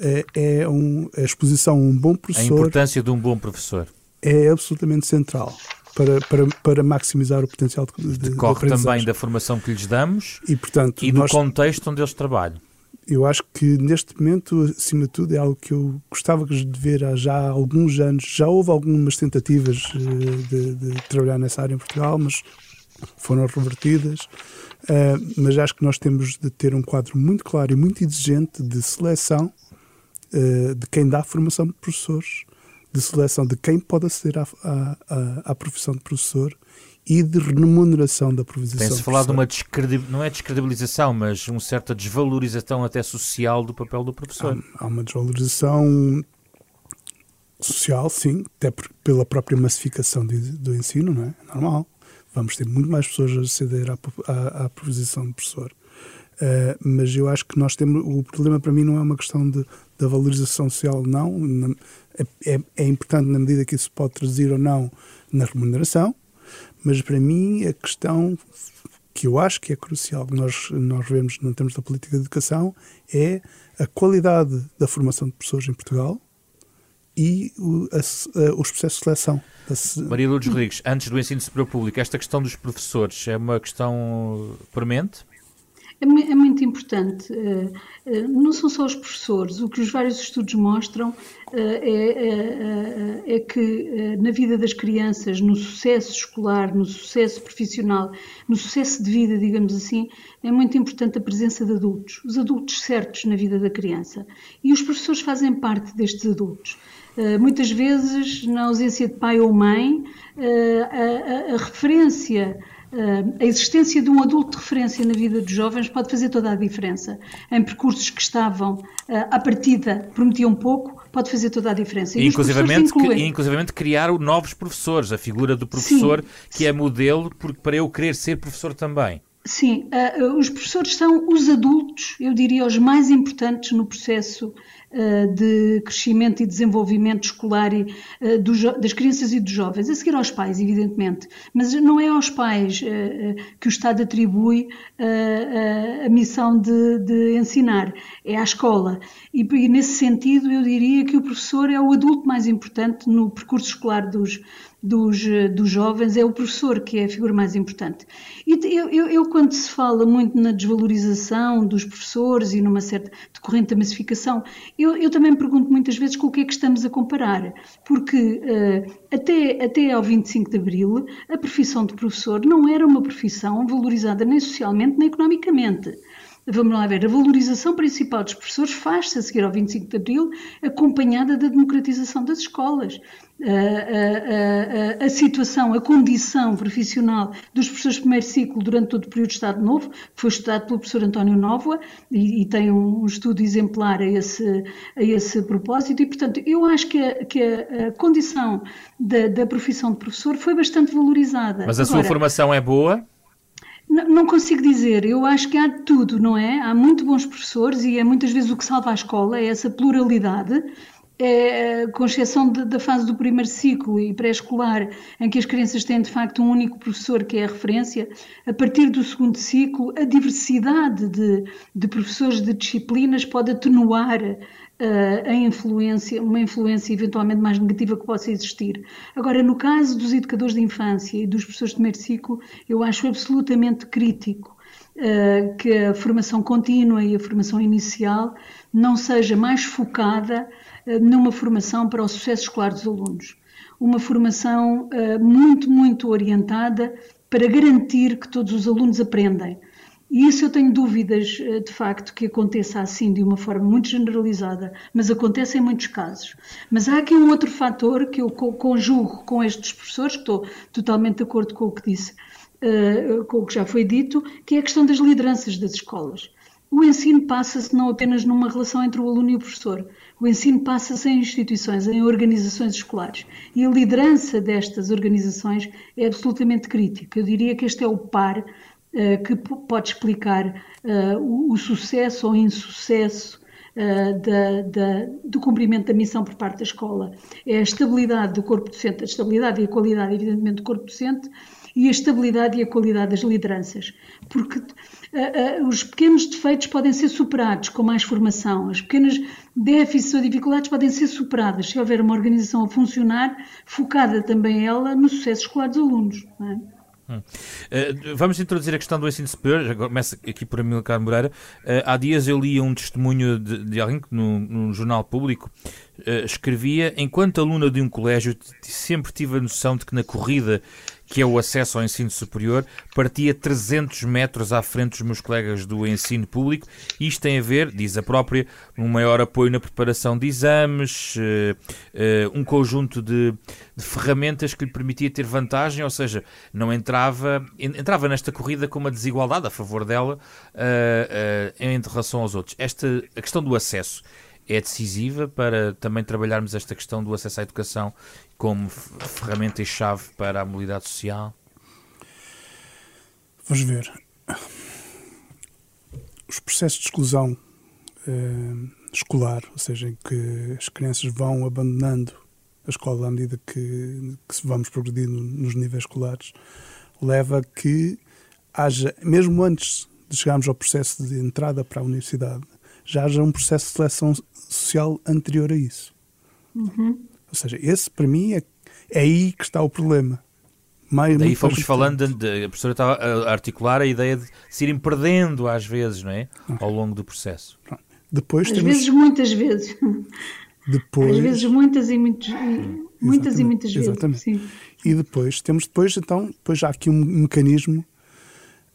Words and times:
é, 0.00 0.24
é 0.35 0.68
um, 0.68 1.08
a 1.16 1.20
exposição 1.22 1.74
a 1.74 1.80
um 1.80 1.96
bom 1.96 2.14
professor. 2.14 2.54
A 2.54 2.58
importância 2.58 3.02
de 3.02 3.11
um 3.11 3.18
bom 3.18 3.38
professor. 3.38 3.87
É 4.20 4.48
absolutamente 4.48 5.06
central 5.06 5.56
para, 5.94 6.20
para, 6.20 6.46
para 6.62 6.82
maximizar 6.82 7.44
o 7.44 7.48
potencial 7.48 7.87
de, 7.98 8.18
de 8.18 8.30
Decorre 8.30 8.68
de 8.68 8.82
também 8.82 9.04
da 9.04 9.14
formação 9.14 9.61
que 9.61 9.70
lhes 9.70 9.87
damos 9.87 10.40
e, 10.48 10.56
portanto, 10.56 11.04
e 11.04 11.12
do 11.12 11.20
nós, 11.20 11.30
contexto 11.30 11.88
onde 11.90 12.00
eles 12.00 12.14
trabalham. 12.14 12.58
Eu 13.06 13.26
acho 13.26 13.42
que 13.52 13.64
neste 13.78 14.16
momento, 14.18 14.62
acima 14.62 15.02
de 15.02 15.11
tudo, 15.11 15.35
é 15.35 15.38
algo 15.38 15.56
que 15.56 15.72
eu 15.72 16.00
gostava 16.08 16.44
de 16.46 16.78
ver 16.78 17.04
há 17.04 17.16
já 17.16 17.48
alguns 17.48 17.98
anos. 17.98 18.24
Já 18.24 18.46
houve 18.46 18.70
algumas 18.70 19.16
tentativas 19.16 19.92
eh, 19.94 20.37
de, 20.48 20.74
de 20.74 21.02
trabalhar 21.08 21.38
nessa 21.38 21.62
área 21.62 21.74
em 21.74 21.78
Portugal, 21.78 22.16
mas 22.16 22.42
foram 23.16 23.46
revertidas. 23.46 24.28
Uh, 24.85 25.35
mas 25.37 25.57
acho 25.59 25.75
que 25.77 25.85
nós 25.85 25.99
temos 25.99 26.37
de 26.37 26.51
ter 26.51 26.75
um 26.75 26.83
quadro 26.83 27.16
muito 27.16 27.45
claro 27.45 27.73
e 27.73 27.77
muito 27.77 28.03
exigente 28.03 28.62
de 28.62 28.83
seleção 28.83 29.53
uh, 30.35 30.75
de 30.75 30.87
quem 30.90 31.09
dá 31.09 31.23
formação 31.23 31.66
de 31.66 31.73
professores, 31.73 32.45
de 32.92 33.01
seleção 33.01 33.47
de 33.47 33.57
quem 33.57 33.79
pode 33.79 34.07
aceder 34.07 34.42
à, 34.42 34.97
à, 35.09 35.42
à 35.45 35.55
profissão 35.55 35.95
de 35.95 36.01
professor 36.01 36.57
e 37.07 37.23
de 37.23 37.38
remuneração 37.38 38.35
da 38.35 38.45
profissão. 38.45 38.79
Tem-se 38.79 39.03
falado 39.03 39.27
de 39.27 39.33
uma 39.33 39.47
descredibilização, 39.47 40.18
não 40.18 40.25
é 40.25 40.31
descredibilização, 40.31 41.14
mas 41.14 41.47
uma 41.49 41.61
certa 41.61 41.95
desvalorização 41.95 42.85
até 42.85 43.03
social 43.03 43.64
do 43.64 43.73
papel 43.73 44.03
do 44.03 44.12
professor. 44.12 44.62
Há, 44.75 44.85
há 44.85 44.87
uma 44.88 45.05
desvalorização 45.05 46.25
social, 47.61 48.11
sim, 48.11 48.45
até 48.57 48.73
pela 49.05 49.25
própria 49.25 49.57
massificação 49.57 50.27
de, 50.27 50.38
do 50.38 50.75
ensino, 50.75 51.14
não 51.14 51.23
é? 51.25 51.35
é 51.49 51.55
normal 51.55 51.87
vamos 52.35 52.57
ter 52.57 52.66
muito 52.66 52.90
mais 52.90 53.07
pessoas 53.07 53.37
a 53.37 53.40
aceder 53.40 53.90
à, 53.90 53.99
à, 54.27 54.64
à 54.64 54.68
proposição 54.71 55.27
de 55.27 55.35
professor. 55.35 55.73
Uh, 56.35 56.77
mas 56.85 57.14
eu 57.14 57.29
acho 57.29 57.45
que 57.47 57.59
nós 57.59 57.77
temos. 57.77 58.03
O 58.05 58.23
problema 58.23 58.59
para 58.59 58.73
mim 58.73 58.85
não 58.85 58.97
é 58.97 59.01
uma 59.01 59.16
questão 59.16 59.49
de, 59.49 59.64
da 59.99 60.09
valorização 60.09 60.68
social, 60.68 61.03
não. 61.05 61.77
É, 62.18 62.55
é, 62.55 62.61
é, 62.77 62.87
importante 62.87 63.29
na 63.29 63.38
medida 63.38 63.64
que 63.64 63.75
isso 63.75 63.90
pode 63.92 64.14
traduzir 64.14 64.51
ou 64.51 64.59
não 64.59 64.90
na 65.33 65.45
remuneração, 65.45 66.14
mas 66.85 67.01
para 67.01 67.21
mim 67.21 67.64
a 67.64 67.73
questão 67.73 68.37
que 69.14 69.27
eu 69.27 69.38
acho 69.38 69.61
que 69.61 69.73
é 69.73 69.77
crucial, 69.77 70.27
que 70.27 70.35
nós, 70.35 70.68
nós 70.71 71.09
vemos 71.09 71.38
em 71.42 71.53
termos 71.53 71.75
da 71.75 71.83
política 71.83 72.16
de 72.16 72.23
educação, 72.23 72.75
é 73.12 73.40
a 73.79 73.87
qualidade 73.87 74.64
da 74.79 74.87
formação 74.87 75.29
de 75.29 75.35
professores 75.35 75.68
em 75.68 75.75
Portugal 75.75 76.21
e 77.16 77.53
o, 77.59 77.88
a, 77.92 77.98
a, 77.98 78.55
os 78.55 78.70
processos 78.70 78.98
de 78.98 79.05
seleção. 79.05 79.42
Maria 80.09 80.29
Lourdes 80.29 80.48
Rodrigues, 80.48 80.83
antes 80.85 81.09
do 81.09 81.18
ensino 81.18 81.40
superior 81.40 81.66
público, 81.66 82.01
esta 82.01 82.18
questão 82.18 82.42
dos 82.42 82.57
professores 82.57 83.27
é 83.29 83.37
uma 83.37 83.61
questão 83.61 84.57
premente? 84.72 85.25
É, 86.03 86.33
é 86.33 86.35
muito 86.35 86.64
importante. 86.64 87.33
Eh, 87.33 87.70
eh, 88.07 88.22
não 88.22 88.53
são 88.53 88.68
só 88.68 88.85
os 88.85 88.94
professores. 88.96 89.61
O 89.61 89.68
que 89.68 89.81
os 89.81 89.90
vários 89.90 90.18
estudos 90.20 90.55
mostram 90.55 91.14
eh, 91.53 91.61
é, 91.61 93.33
é, 93.33 93.37
é, 93.37 93.40
que 93.40 94.16
na 94.18 94.33
vida 94.33 94.59
das 94.59 94.72
crianças, 94.72 95.40
no 95.40 95.55
sucesso 95.55 96.11
escolar, 96.11 96.75
no 96.75 96.85
sucesso 96.85 97.40
profissional, 97.40 98.11
no 98.48 98.57
sucesso 98.57 99.01
de 99.01 99.12
vida, 99.12 99.38
digamos 99.38 99.75
assim, 99.77 100.09
é 100.42 100.51
muito 100.51 100.77
importante 100.77 101.18
a 101.18 101.20
presença 101.20 101.64
de 101.64 101.72
adultos, 101.72 102.20
os 102.25 102.37
adultos 102.37 102.83
certos 102.83 103.25
na 103.25 103.37
vida 103.37 103.61
da 103.61 103.70
criança. 103.70 104.27
E 104.64 104.72
os 104.72 104.83
professores 104.83 105.20
fazem 105.20 105.55
parte 105.55 105.96
destes 105.96 106.29
adultos. 106.29 106.79
Eh, 107.16 107.38
muitas 107.38 107.70
vezes, 107.70 108.46
na 108.46 108.66
ausência 108.66 109.07
de 109.07 109.14
pai 109.14 109.38
ou 109.38 109.53
mãe, 109.53 110.03
eh, 110.37 110.88
a, 110.90 111.53
a, 111.53 111.55
a 111.55 111.59
referência 111.59 112.59
eh, 112.92 113.25
a 113.40 113.44
existência 113.44 114.03
de 114.03 114.11
um 114.11 114.22
adulto 114.22 114.53
de 114.53 114.57
referência 114.59 115.05
na 115.05 115.12
vida 115.12 115.40
dos 115.40 115.51
jovens 115.51 115.88
pode 115.88 116.11
fazer 116.11 116.29
toda 116.29 116.51
a 116.51 116.55
diferença. 116.55 117.18
Em 117.51 117.62
percursos 117.62 118.11
que 118.11 118.20
estavam 118.20 118.83
à 119.31 119.38
partida 119.38 120.11
prometiam 120.14 120.55
pouco, 120.55 121.03
pode 121.11 121.31
fazer 121.31 121.48
toda 121.48 121.70
a 121.70 121.75
diferença. 121.75 122.18
E, 122.18 122.27
inclusivamente, 122.27 122.92
que, 122.92 123.14
inclusivamente 123.14 123.72
criar 123.72 124.11
novos 124.18 124.53
professores, 124.53 125.11
a 125.11 125.18
figura 125.18 125.57
do 125.57 125.66
professor 125.66 126.22
Sim. 126.22 126.29
que 126.51 126.66
é 126.66 126.72
modelo 126.72 127.31
porque, 127.38 127.61
para 127.62 127.77
eu 127.77 127.88
querer 127.88 128.14
ser 128.14 128.37
professor 128.37 128.75
também. 128.75 129.22
Sim, 129.44 129.88
uh, 129.92 130.38
os 130.38 130.48
professores 130.48 130.94
são 130.94 131.26
os 131.28 131.48
adultos, 131.48 132.14
eu 132.20 132.33
diria, 132.33 132.64
os 132.64 132.78
mais 132.78 133.11
importantes 133.11 133.72
no 133.72 133.85
processo 133.85 134.55
uh, 134.92 135.35
de 135.35 135.81
crescimento 135.81 136.44
e 136.44 136.46
desenvolvimento 136.46 137.24
escolar 137.24 137.74
e, 137.74 137.83
uh, 137.83 138.81
das 138.81 138.92
crianças 138.92 139.33
e 139.33 139.40
dos 139.40 139.52
jovens, 139.52 139.90
a 139.90 139.96
seguir 139.96 140.14
aos 140.14 140.31
pais, 140.31 140.61
evidentemente, 140.61 141.28
mas 141.52 141.74
não 141.74 141.98
é 141.98 142.07
aos 142.07 142.31
pais 142.31 142.83
que 143.59 143.66
o 143.66 143.68
Estado 143.68 144.02
atribui 144.02 144.68
a 146.05 146.09
missão 146.09 146.59
de, 146.61 146.98
de, 147.00 147.37
ensinar, 147.37 147.92
é 148.24 148.37
à 148.37 148.44
escola. 148.44 149.00
E, 149.35 149.40
e 149.40 149.68
nesse 149.68 149.94
sentido, 149.94 150.50
eu 150.52 150.62
diria 150.62 151.05
que 151.05 151.16
o 151.16 151.22
professor 151.22 151.68
é 151.68 151.81
o 151.81 151.92
adulto 151.92 152.26
mais 152.26 152.46
importante 152.46 153.09
no 153.09 153.31
percurso 153.31 153.68
escolar 153.68 154.09
dos, 154.09 154.40
dos, 154.83 155.23
dos 155.55 155.71
jovens 155.71 156.16
é 156.16 156.25
o 156.25 156.33
professor 156.33 156.81
que 156.81 156.99
é 156.99 157.05
a 157.05 157.09
figura 157.09 157.33
mais 157.33 157.55
importante. 157.55 158.05
E 158.45 158.55
eu, 158.77 158.88
eu, 158.88 159.07
eu, 159.09 159.29
quando 159.29 159.53
se 159.53 159.71
fala 159.71 160.05
muito 160.05 160.37
na 160.37 160.51
desvalorização 160.51 161.64
dos 161.64 161.85
professores 161.85 162.53
e 162.53 162.61
numa 162.61 162.81
certa 162.81 163.11
decorrente 163.33 163.75
da 163.75 163.79
massificação, 163.79 164.42
eu, 164.77 164.97
eu 164.97 165.09
também 165.09 165.37
pergunto 165.37 165.71
muitas 165.71 165.97
vezes 165.97 166.16
com 166.16 166.27
o 166.27 166.31
que 166.33 166.40
é 166.40 166.45
que 166.45 166.53
estamos 166.53 166.85
a 166.85 166.90
comparar, 166.90 167.55
porque 167.85 168.40
uh, 168.42 168.92
até, 169.12 169.64
até 169.64 169.92
ao 169.92 170.03
25 170.03 170.51
de 170.51 170.57
Abril 170.57 171.07
a 171.29 171.38
profissão 171.38 171.87
de 171.87 171.95
professor 171.95 172.45
não 172.45 172.68
era 172.68 172.85
uma 172.85 173.03
profissão 173.03 173.66
valorizada 173.66 174.25
nem 174.25 174.40
socialmente 174.40 174.99
nem 174.99 175.09
economicamente. 175.09 175.97
Vamos 176.46 176.72
lá 176.72 176.88
ver, 176.88 177.05
a 177.05 177.09
valorização 177.09 177.76
principal 177.76 178.24
dos 178.24 178.35
professores 178.35 178.72
faz-se 178.72 179.16
a 179.16 179.22
seguir 179.22 179.44
ao 179.44 179.52
25 179.52 179.87
de 179.87 179.96
Abril, 179.96 180.31
acompanhada 180.61 181.37
da 181.37 181.46
democratização 181.46 182.24
das 182.24 182.40
escolas. 182.40 183.00
A, 183.44 185.00
a, 185.00 185.02
a, 185.02 185.07
a, 185.07 185.09
situação, 185.09 185.72
a 185.72 185.81
condição 185.81 186.57
profissional 186.57 187.33
dos 187.55 187.66
professores 187.66 187.96
de 187.96 188.02
primeiro 188.02 188.24
ciclo 188.24 188.62
durante 188.62 188.88
todo 188.88 189.05
o 189.05 189.09
período 189.09 189.28
de 189.28 189.35
Estado 189.35 189.64
Novo, 189.64 189.90
foi 190.14 190.31
estudado 190.31 190.66
pelo 190.66 190.78
professor 190.78 191.05
António 191.05 191.37
Nóvoa 191.37 191.81
e, 192.11 192.42
e 192.42 192.46
tem 192.46 192.70
um, 192.70 193.02
um, 193.02 193.07
estudo 193.07 193.40
exemplar 193.40 194.00
a 194.00 194.07
esse, 194.07 194.64
a 194.96 195.02
esse 195.02 195.42
propósito, 195.42 196.02
e 196.02 196.07
portanto 196.07 196.40
eu 196.44 196.64
acho 196.64 196.88
que 196.88 197.02
a, 197.02 197.24
que 197.24 197.42
a 197.42 197.92
condição 197.92 198.62
da, 198.98 199.28
da, 199.28 199.46
profissão 199.46 199.92
de 199.92 199.98
professor 199.98 200.37
foi 200.37 200.55
bastante 200.55 200.94
valorizada. 200.94 201.66
Mas 201.66 201.78
a 201.78 201.83
Agora, 201.83 202.02
sua 202.02 202.05
formação 202.05 202.55
é 202.55 202.61
boa? 202.61 203.05
Não 203.92 204.26
consigo 204.26 204.62
dizer, 204.62 205.05
eu 205.05 205.26
acho 205.26 205.50
que 205.50 205.59
há 205.59 205.68
tudo, 205.68 206.18
não 206.18 206.35
é? 206.35 206.61
Há 206.61 206.74
muito 206.74 207.05
bons 207.05 207.26
professores 207.26 207.85
e 207.85 207.98
é 207.98 208.05
muitas 208.05 208.33
vezes 208.33 208.50
o 208.50 208.57
que 208.57 208.64
salva 208.64 208.90
a 208.90 208.94
escola, 208.94 209.38
é 209.38 209.44
essa 209.44 209.68
pluralidade, 209.68 210.64
é, 211.18 211.87
com 211.88 212.07
exceção 212.07 212.50
de, 212.50 212.64
da 212.64 212.81
fase 212.81 213.05
do 213.05 213.14
primeiro 213.14 213.46
ciclo 213.48 214.00
e 214.00 214.14
pré-escolar, 214.14 214.88
em 215.20 215.28
que 215.28 215.38
as 215.38 215.44
crianças 215.44 215.85
têm 215.85 216.00
de 216.00 216.11
facto 216.11 216.42
um 216.42 216.50
único 216.50 216.78
professor 216.78 217.22
que 217.22 217.37
é 217.37 217.44
a 217.44 217.48
referência, 217.48 218.09
a 218.46 218.52
partir 218.55 218.88
do 218.88 219.05
segundo 219.05 219.37
ciclo, 219.37 219.92
a 219.98 220.05
diversidade 220.05 221.07
de, 221.09 221.44
de 221.74 221.87
professores 221.87 222.40
de 222.40 222.55
disciplinas 222.55 223.26
pode 223.26 223.50
atenuar 223.50 224.20
a 225.26 225.32
influência, 225.32 226.22
uma 226.22 226.40
influência 226.40 226.92
eventualmente 226.92 227.40
mais 227.40 227.58
negativa 227.58 227.96
que 227.96 228.04
possa 228.04 228.30
existir. 228.30 228.85
Agora, 229.14 229.42
no 229.42 229.54
caso 229.54 229.96
dos 229.96 230.12
educadores 230.12 230.54
de 230.54 230.61
infância 230.61 231.18
e 231.18 231.26
dos 231.26 231.44
professores 231.44 231.70
de 231.70 231.76
primeiro 231.76 231.98
ciclo, 231.98 232.40
eu 232.68 232.82
acho 232.82 233.06
absolutamente 233.06 233.87
crítico 233.87 234.56
uh, 234.96 235.56
que 235.56 235.72
a 235.72 235.94
formação 235.94 236.42
contínua 236.42 237.04
e 237.04 237.14
a 237.14 237.20
formação 237.20 237.61
inicial 237.61 238.35
não 238.72 238.96
seja 238.96 239.37
mais 239.37 239.64
focada 239.64 240.48
uh, 240.87 240.98
numa 240.98 241.30
formação 241.30 241.88
para 241.88 242.02
o 242.02 242.08
sucesso 242.08 242.44
escolar 242.44 242.70
dos 242.72 242.87
alunos. 242.87 243.37
Uma 243.78 243.98
formação 243.98 244.88
muito, 245.20 245.68
muito 245.68 246.08
orientada 246.08 246.94
para 247.28 247.48
garantir 247.48 248.16
que 248.16 248.28
todos 248.28 248.52
os 248.52 248.68
alunos 248.68 249.00
aprendem 249.00 249.58
e 250.12 250.29
isso 250.29 250.44
eu 250.44 250.51
tenho 250.51 250.70
dúvidas, 250.70 251.38
eh, 251.40 251.61
de 251.61 251.72
facto, 251.72 252.12
que 252.12 252.27
aconteça 252.27 252.83
assim 252.83 253.14
de 253.14 253.22
uma 253.22 253.38
forma 253.38 253.64
muito 253.64 253.88
generalizada, 253.88 254.75
mas 254.92 255.11
acontece 255.11 255.57
em 255.57 255.62
muitos 255.62 255.87
casos. 255.87 256.37
Mas 256.70 256.87
há 256.87 256.98
aqui 256.98 257.14
um 257.14 257.31
outro 257.31 257.51
fator 257.51 258.05
que 258.11 258.20
eu 258.20 258.29
conjugo 258.29 259.25
com 259.25 259.42
estes 259.42 259.72
professores, 259.72 260.16
que 260.16 260.20
estou 260.20 260.46
totalmente 260.70 261.16
de 261.16 261.22
acordo 261.22 261.55
com 261.55 261.64
o 261.64 261.72
que 261.72 261.90
disse, 261.90 262.14
eh, 262.61 263.25
com 263.27 263.38
o 263.38 263.46
que 263.46 263.55
já 263.55 263.64
foi 263.64 263.85
dito, 263.85 264.22
que 264.44 264.57
é 264.57 264.59
a 264.59 264.62
questão 264.62 264.85
das 264.85 264.98
lideranças 264.98 265.57
das 265.57 265.72
escolas. 265.72 266.31
O 266.70 266.85
ensino 266.85 267.22
passa-se 267.22 267.75
não 267.75 267.88
apenas 267.88 268.25
numa 268.25 268.51
relação 268.51 268.85
entre 268.85 269.01
o 269.01 269.09
aluno 269.09 269.31
e 269.31 269.37
o 269.37 269.38
professor, 269.38 269.87
o 270.20 270.27
ensino 270.27 270.61
passa-se 270.61 271.09
em 271.09 271.20
instituições, 271.20 271.87
em 271.87 272.03
organizações 272.03 272.75
escolares. 272.75 273.27
E 273.57 273.64
a 273.64 273.68
liderança 273.68 274.40
destas 274.40 274.90
organizações 274.90 275.68
é 275.96 276.07
absolutamente 276.07 276.68
crítica. 276.68 277.18
Eu 277.18 277.25
diria 277.25 277.57
que 277.57 277.64
este 277.64 277.83
é 277.83 277.87
o 277.87 277.98
par 277.98 278.44
que 279.24 279.37
pode 279.37 279.88
explicar 279.88 280.62
eh, 280.85 281.16
o, 281.16 281.52
o, 281.52 281.57
sucesso 281.57 282.26
ou 282.26 282.35
insucesso 282.35 283.40
uh, 283.76 284.18
da, 284.20 284.62
da, 284.62 285.07
do 285.24 285.38
cumprimento 285.40 285.87
da 285.87 285.94
missão 285.94 286.24
por 286.24 286.35
parte 286.35 286.59
da 286.59 286.64
escola. 286.64 287.12
É 287.46 287.59
a 287.59 287.62
estabilidade 287.62 288.35
do 288.35 288.42
corpo 288.42 288.68
docente, 288.68 289.02
a 289.02 289.05
estabilidade 289.05 289.61
e 289.61 289.64
a 289.64 289.68
qualidade, 289.68 290.14
evidentemente, 290.14 290.57
do 290.57 290.62
corpo 290.64 290.85
docente 290.85 291.31
e 291.76 291.87
a 291.87 291.90
estabilidade 291.90 292.59
e 292.59 292.62
a 292.62 292.66
qualidade 292.66 293.12
das 293.12 293.20
lideranças. 293.20 293.94
Porque 294.28 294.59
uh, 294.59 295.62
uh, 295.62 295.68
os 295.68 295.85
pequenos 295.85 296.26
defeitos 296.26 296.66
podem 296.66 296.92
ser 296.92 297.09
superados 297.09 297.68
com 297.68 297.85
mais 297.85 298.02
formação, 298.02 298.68
as 298.68 298.81
pequenas 298.81 299.20
déficits 299.55 300.14
ou 300.14 300.20
dificuldades 300.20 300.68
podem 300.68 300.90
ser 300.90 301.07
superadas 301.07 301.70
se 301.70 301.78
houver 301.78 302.00
uma 302.00 302.14
organização 302.14 302.64
a 302.64 302.68
funcionar, 302.68 303.37
focada 303.64 304.20
também 304.20 304.66
ela 304.66 304.96
no 304.96 305.09
sucesso 305.09 305.42
escolar 305.42 305.68
dos 305.68 305.78
alunos. 305.78 306.26
É? 306.40 306.82
Uh, 307.18 308.16
vamos 308.16 308.38
introduzir 308.40 308.75
a 308.75 308.79
questão 308.79 308.98
do 308.98 309.09
ensino 309.09 309.29
superior. 309.29 309.64
Já 309.64 309.75
começa 309.75 310.18
aqui 310.27 310.46
por 310.46 310.61
Amilcar 310.61 311.01
Moreira. 311.01 311.31
Uh, 311.64 311.83
há 311.85 311.96
dias 311.96 312.29
eu 312.29 312.38
li 312.38 312.61
um 312.61 312.75
testemunho 312.75 313.38
de, 313.38 313.64
de 313.64 313.81
alguém 313.81 314.01
que 314.01 314.09
no, 314.11 314.38
no 314.38 314.72
jornal 314.72 315.05
público 315.05 315.51
uh, 316.01 316.25
escrevia: 316.25 316.94
enquanto 316.96 317.40
aluna 317.40 317.70
de 317.70 317.81
um 317.81 317.88
colégio, 317.88 318.37
sempre 318.62 319.12
tive 319.12 319.38
a 319.38 319.40
noção 319.40 319.77
de 319.77 319.85
que 319.85 319.94
na 319.94 320.05
corrida 320.05 320.62
que 321.12 321.20
é 321.20 321.27
o 321.27 321.38
acesso 321.38 321.77
ao 321.77 321.85
ensino 321.85 322.11
superior, 322.11 322.64
partia 322.94 323.35
300 323.35 324.05
metros 324.05 324.51
à 324.51 324.62
frente 324.62 324.92
dos 324.92 325.03
meus 325.03 325.20
colegas 325.20 325.66
do 325.66 325.87
ensino 325.87 326.27
público. 326.27 326.66
Isto 326.98 327.20
tem 327.20 327.38
a 327.38 327.42
ver, 327.42 327.70
diz 327.70 327.98
a 327.98 328.03
própria, 328.03 328.46
um 328.79 328.88
maior 328.88 329.20
apoio 329.20 329.51
na 329.51 329.61
preparação 329.61 330.16
de 330.16 330.27
exames, 330.27 331.14
uh, 331.16 331.20
uh, 331.53 332.31
um 332.38 332.42
conjunto 332.42 333.03
de, 333.03 333.35
de, 333.77 333.85
ferramentas 333.85 334.55
que 334.55 334.64
lhe 334.64 334.70
permitia 334.70 335.11
ter 335.11 335.27
vantagem, 335.27 335.85
ou 335.85 335.90
seja, 335.90 336.25
não 336.51 336.72
entrava, 336.72 337.44
entrava 337.59 338.09
nesta 338.09 338.33
corrida 338.33 338.66
com 338.66 338.79
uma 338.79 338.90
desigualdade 338.90 339.46
a 339.46 339.51
favor 339.51 339.85
dela 339.85 340.18
uh, 340.55 341.55
em 341.61 341.79
relação 341.79 342.22
aos 342.22 342.35
outros. 342.35 342.57
Esta, 342.59 343.05
a 343.14 343.20
questão 343.20 343.42
do 343.42 343.55
acesso 343.55 344.03
é 344.48 344.61
decisiva 344.61 345.29
para 345.29 345.75
também 345.75 346.03
trabalharmos 346.03 346.55
esta 346.55 346.75
questão 346.75 347.03
do 347.05 347.12
acesso 347.14 347.40
à 347.40 347.42
educação 347.42 347.92
como 348.42 348.68
ferramenta 348.68 349.62
e 349.62 349.64
chave 349.64 350.02
para 350.16 350.40
a 350.40 350.44
mobilidade 350.44 350.88
social? 350.88 351.33
Vamos 353.46 353.62
ver. 353.62 353.92
Os 356.28 356.40
processos 356.40 356.81
de 356.81 356.87
exclusão 356.87 357.37
eh, 358.05 358.55
escolar, 358.92 359.44
ou 359.52 359.59
seja, 359.59 359.88
em 359.88 359.96
que 360.05 360.57
as 360.59 360.68
crianças 360.68 361.05
vão 361.14 361.46
abandonando 361.46 362.14
a 362.66 362.70
escola 362.70 363.07
à 363.07 363.11
medida 363.12 363.40
que, 363.46 364.18
que 364.28 364.44
vamos 364.44 364.68
progredindo 364.68 365.22
nos 365.22 365.55
níveis 365.55 365.85
escolares, 365.85 366.33
leva 367.00 367.38
a 367.38 367.44
que 367.44 367.96
haja, 368.52 368.92
mesmo 369.05 369.40
antes 369.44 369.88
de 370.09 370.16
chegarmos 370.16 370.48
ao 370.48 370.55
processo 370.57 371.07
de 371.07 371.16
entrada 371.16 371.64
para 371.64 371.81
a 371.81 371.85
universidade, 371.85 372.42
já 372.85 373.05
haja 373.05 373.22
um 373.22 373.31
processo 373.31 373.66
de 373.66 373.72
seleção 373.72 374.12
social 374.33 375.00
anterior 375.07 375.52
a 375.52 375.57
isso. 375.57 375.94
Uhum. 376.57 377.12
Ou 377.33 377.38
seja, 377.38 377.59
esse 377.61 377.90
para 377.90 378.07
mim 378.07 378.35
é, 378.35 378.42
é 378.90 379.01
aí 379.01 379.33
que 379.33 379.45
está 379.45 379.62
o 379.62 379.71
problema. 379.71 380.23
Mais, 380.90 381.16
Daí 381.16 381.35
fomos 381.35 381.62
falando, 381.62 382.07
de, 382.07 382.14
de, 382.14 382.45
a 382.45 382.49
professora 382.51 382.73
estava 382.73 382.92
a 382.92 383.33
articular 383.33 383.81
a 383.81 383.87
ideia 383.87 384.18
de 384.18 384.29
se 384.51 384.64
irem 384.64 384.79
perdendo 384.79 385.49
às 385.49 385.64
vezes, 385.64 386.03
não 386.03 386.11
é? 386.11 386.29
Ao 386.61 386.71
longo 386.71 386.95
do 386.95 387.03
processo. 387.03 387.59
Depois 388.11 388.49
às 388.49 388.53
temos... 388.53 388.71
vezes, 388.71 388.88
muitas 388.90 389.33
vezes. 389.33 389.75
Depois... 390.68 391.12
Às 391.12 391.18
vezes, 391.18 391.45
muitas 391.45 391.88
e, 391.88 391.97
muitos, 391.97 392.29
muitas 393.01 393.38
e 393.38 393.45
muitas 393.45 393.73
vezes. 393.73 393.88
Exatamente. 393.88 394.21
Sim. 394.21 394.40
E 394.85 394.95
depois, 394.95 395.40
temos 395.40 395.66
depois, 395.66 395.97
então, 395.97 396.27
depois 396.27 396.59
já 396.59 396.68
há 396.68 396.71
aqui 396.71 396.90
um 396.90 397.05
mecanismo 397.05 397.83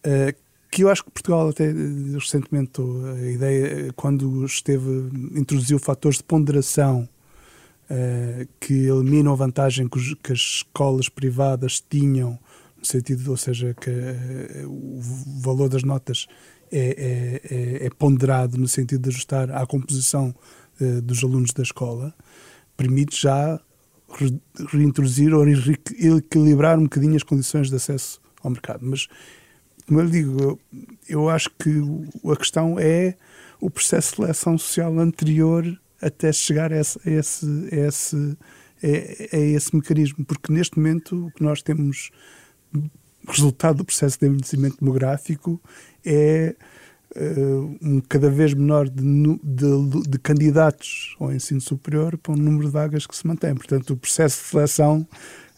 uh, 0.05 0.35
que 0.71 0.83
eu 0.83 0.89
acho 0.89 1.03
que 1.03 1.11
Portugal 1.11 1.49
até 1.49 1.71
recentemente 2.13 2.81
a 2.81 3.29
ideia 3.29 3.93
quando 3.95 4.43
esteve 4.43 5.09
introduziu 5.35 5.77
fatores 5.77 6.17
de 6.17 6.23
ponderação 6.23 7.07
uh, 7.89 8.47
que 8.59 8.73
eliminam 8.73 9.33
a 9.33 9.35
vantagem 9.35 9.87
que, 9.87 9.97
os, 9.97 10.13
que, 10.15 10.31
as 10.31 10.39
escolas 10.39 11.09
privadas 11.09 11.79
tinham 11.79 12.39
no 12.77 12.85
sentido, 12.85 13.29
ou 13.31 13.37
seja, 13.37 13.73
que 13.73 13.89
uh, 13.89 14.69
o 14.69 14.99
valor 15.41 15.69
das 15.69 15.83
notas 15.83 16.27
é, 16.71 16.79
é, 16.79 17.55
é, 17.55 17.85
é, 17.85 17.89
ponderado 17.89 18.57
no 18.57 18.67
sentido 18.67 19.03
de 19.03 19.09
ajustar 19.09 19.49
à 19.51 19.65
composição 19.65 20.35
uh, 20.81 21.01
dos 21.01 21.23
alunos 21.23 21.53
da 21.53 21.63
escola, 21.63 22.13
permite 22.75 23.21
já 23.21 23.59
re, 24.09 24.39
reintroduzir 24.69 25.33
ou 25.33 25.45
equilibrar 25.47 26.77
um 26.77 26.83
bocadinho 26.83 27.15
as 27.15 27.23
condições 27.23 27.69
de 27.69 27.75
acesso 27.75 28.19
ao 28.43 28.51
mercado. 28.51 28.79
Mas 28.83 29.07
como 29.87 30.01
eu 30.01 30.07
digo, 30.07 30.41
eu, 30.41 30.59
eu 31.07 31.29
acho 31.29 31.49
que 31.57 31.81
a 32.29 32.35
questão 32.35 32.77
é 32.77 33.15
o 33.61 33.69
processo 33.69 34.11
de 34.11 34.15
seleção 34.17 34.57
social 34.57 34.99
anterior 34.99 35.63
até 36.01 36.31
chegar 36.31 36.71
a 36.71 36.79
esse, 36.79 36.99
a 37.05 37.11
esse, 37.11 37.45
a 37.71 37.75
esse, 37.75 38.37
a, 39.33 39.37
esse 39.37 39.75
mecanismo, 39.75 40.25
porque 40.25 40.51
neste 40.51 40.77
momento 40.77 41.27
o 41.27 41.31
que 41.31 41.43
nós 41.43 41.61
temos 41.61 42.11
resultado 43.27 43.77
do 43.77 43.85
processo 43.85 44.19
de 44.19 44.27
envelhecimento 44.27 44.77
demográfico 44.79 45.61
é 46.05 46.55
uh, 47.15 47.77
um 47.81 48.01
cada 48.01 48.29
vez 48.29 48.53
menor 48.53 48.89
de, 48.89 49.03
de, 49.43 50.09
de, 50.09 50.19
candidatos 50.19 51.15
ao 51.19 51.33
ensino 51.33 51.59
superior 51.59 52.17
para 52.17 52.33
um 52.33 52.37
número 52.37 52.67
de 52.67 52.71
vagas 52.71 53.05
que 53.05 53.15
se 53.15 53.25
mantém. 53.27 53.53
Portanto, 53.53 53.91
o 53.91 53.97
processo 53.97 54.41
de 54.41 54.49
seleção 54.49 55.07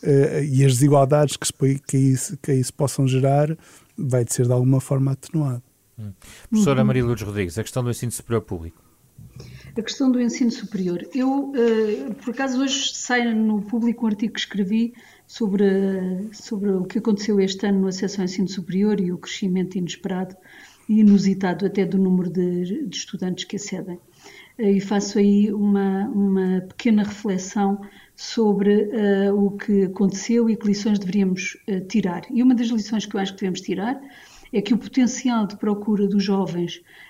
uh, 0.03 0.43
e 0.43 0.65
as 0.65 0.73
desigualdades 0.73 1.37
que, 1.37 1.47
se, 1.47 1.53
que, 1.87 1.97
isso, 1.97 2.37
que 2.37 2.53
isso 2.53 2.73
possam 2.73 3.07
gerar 3.07 3.55
vai 3.97 4.23
de 4.23 4.33
ser 4.33 4.45
de 4.45 4.51
alguma 4.51 4.79
forma 4.79 5.11
atenuado. 5.11 5.63
Hum. 5.97 6.11
Professora. 6.49 6.83
Maria 6.83 7.03
Lourdes 7.03 7.25
Rodrigues, 7.25 7.57
a 7.57 7.63
questão 7.63 7.83
do 7.83 7.91
ensino 7.91 8.11
superior 8.11 8.41
público. 8.41 8.81
A 9.77 9.81
questão 9.81 10.11
do 10.11 10.19
ensino 10.19 10.51
superior. 10.51 11.07
Eu, 11.13 11.51
uh, 11.51 12.15
por 12.15 12.31
acaso, 12.33 12.61
hoje 12.61 12.91
sai 12.95 13.33
no 13.33 13.61
público 13.61 14.05
um 14.05 14.07
artigo 14.07 14.33
que 14.33 14.39
escrevi 14.39 14.93
sobre, 15.27 16.29
sobre 16.33 16.71
o 16.71 16.85
que 16.85 16.97
aconteceu 16.97 17.39
este 17.39 17.67
ano 17.67 17.81
no 17.81 17.87
acesso 17.87 18.19
ao 18.19 18.25
ensino 18.25 18.47
superior 18.47 18.99
e 18.99 19.11
o 19.11 19.17
crescimento 19.17 19.77
inesperado 19.77 20.35
e 20.87 21.01
inusitado 21.01 21.65
até 21.65 21.85
do 21.85 21.97
número 21.97 22.31
de, 22.31 22.87
de 22.87 22.97
estudantes 22.97 23.45
que 23.45 23.57
acedem. 23.57 23.99
Uh, 24.57 24.63
e 24.63 24.81
faço 24.81 25.19
aí 25.19 25.53
uma, 25.53 26.07
uma 26.07 26.61
pequena 26.61 27.03
reflexão 27.03 27.79
sobre 28.15 28.85
uh, 28.85 29.35
o 29.35 29.51
que 29.51 29.83
aconteceu 29.83 30.49
e 30.49 30.57
que 30.57 30.67
lições 30.67 30.99
deveríamos 30.99 31.57
tirar. 31.87 32.23
E 32.31 32.41
uma 32.41 32.55
das 32.55 32.67
lições 32.67 33.05
que 33.05 33.15
eu 33.15 33.19
acho 33.19 33.33
que 33.33 33.41
devemos 33.41 33.61
tirar 33.61 34.01
é 34.51 34.61
que 34.61 34.73
o 34.73 34.77
potencial 34.77 35.45
de 35.45 35.55
procura 35.57 36.07
dos 36.07 36.23
jovens, 36.23 36.81
eh, 36.81 37.08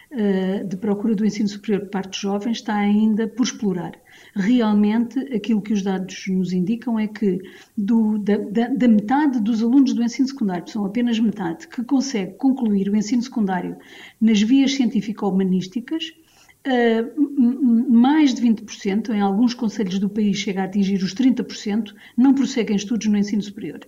de 0.67 0.75
procura 0.77 1.13
do 1.13 1.25
ensino 1.25 1.47
superior 1.47 1.81
por 1.81 1.89
parte 1.91 2.09
dos 2.09 2.19
jovens, 2.19 2.57
está 2.57 2.75
ainda 2.75 3.27
por 3.27 3.43
explorar. 3.43 3.93
Realmente, 4.35 5.19
aquilo 5.33 5.61
que 5.61 5.73
os 5.73 5.83
dados 5.83 6.25
nos 6.27 6.51
indicam 6.51 6.99
é 6.99 7.07
que 7.07 7.39
do, 7.77 8.17
da, 8.17 8.37
da, 8.37 8.67
da, 8.69 8.87
metade 8.87 9.39
dos 9.39 9.61
alunos 9.61 9.93
do 9.93 10.03
ensino 10.03 10.27
secundário, 10.27 10.67
são 10.67 10.85
apenas 10.85 11.19
metade, 11.19 11.67
que 11.67 11.83
consegue 11.83 12.33
concluir 12.33 12.89
o 12.89 12.95
ensino 12.95 13.21
secundário 13.21 13.77
nas 14.19 14.41
vias 14.41 14.73
científico-humanísticas, 14.73 16.13
Uh, 16.67 17.89
mais 17.89 18.33
de 18.33 18.41
20%, 18.41 19.09
em 19.09 19.21
alguns 19.21 19.53
conselhos 19.53 19.97
do 19.97 20.09
país 20.09 20.37
chega 20.37 20.61
a 20.61 20.65
atingir 20.65 21.01
os 21.01 21.15
30%, 21.15 21.93
não 22.17 22.33
prosseguem 22.33 22.75
estudos 22.75 23.07
no 23.07 23.17
ensino 23.17 23.41
superior. 23.41 23.79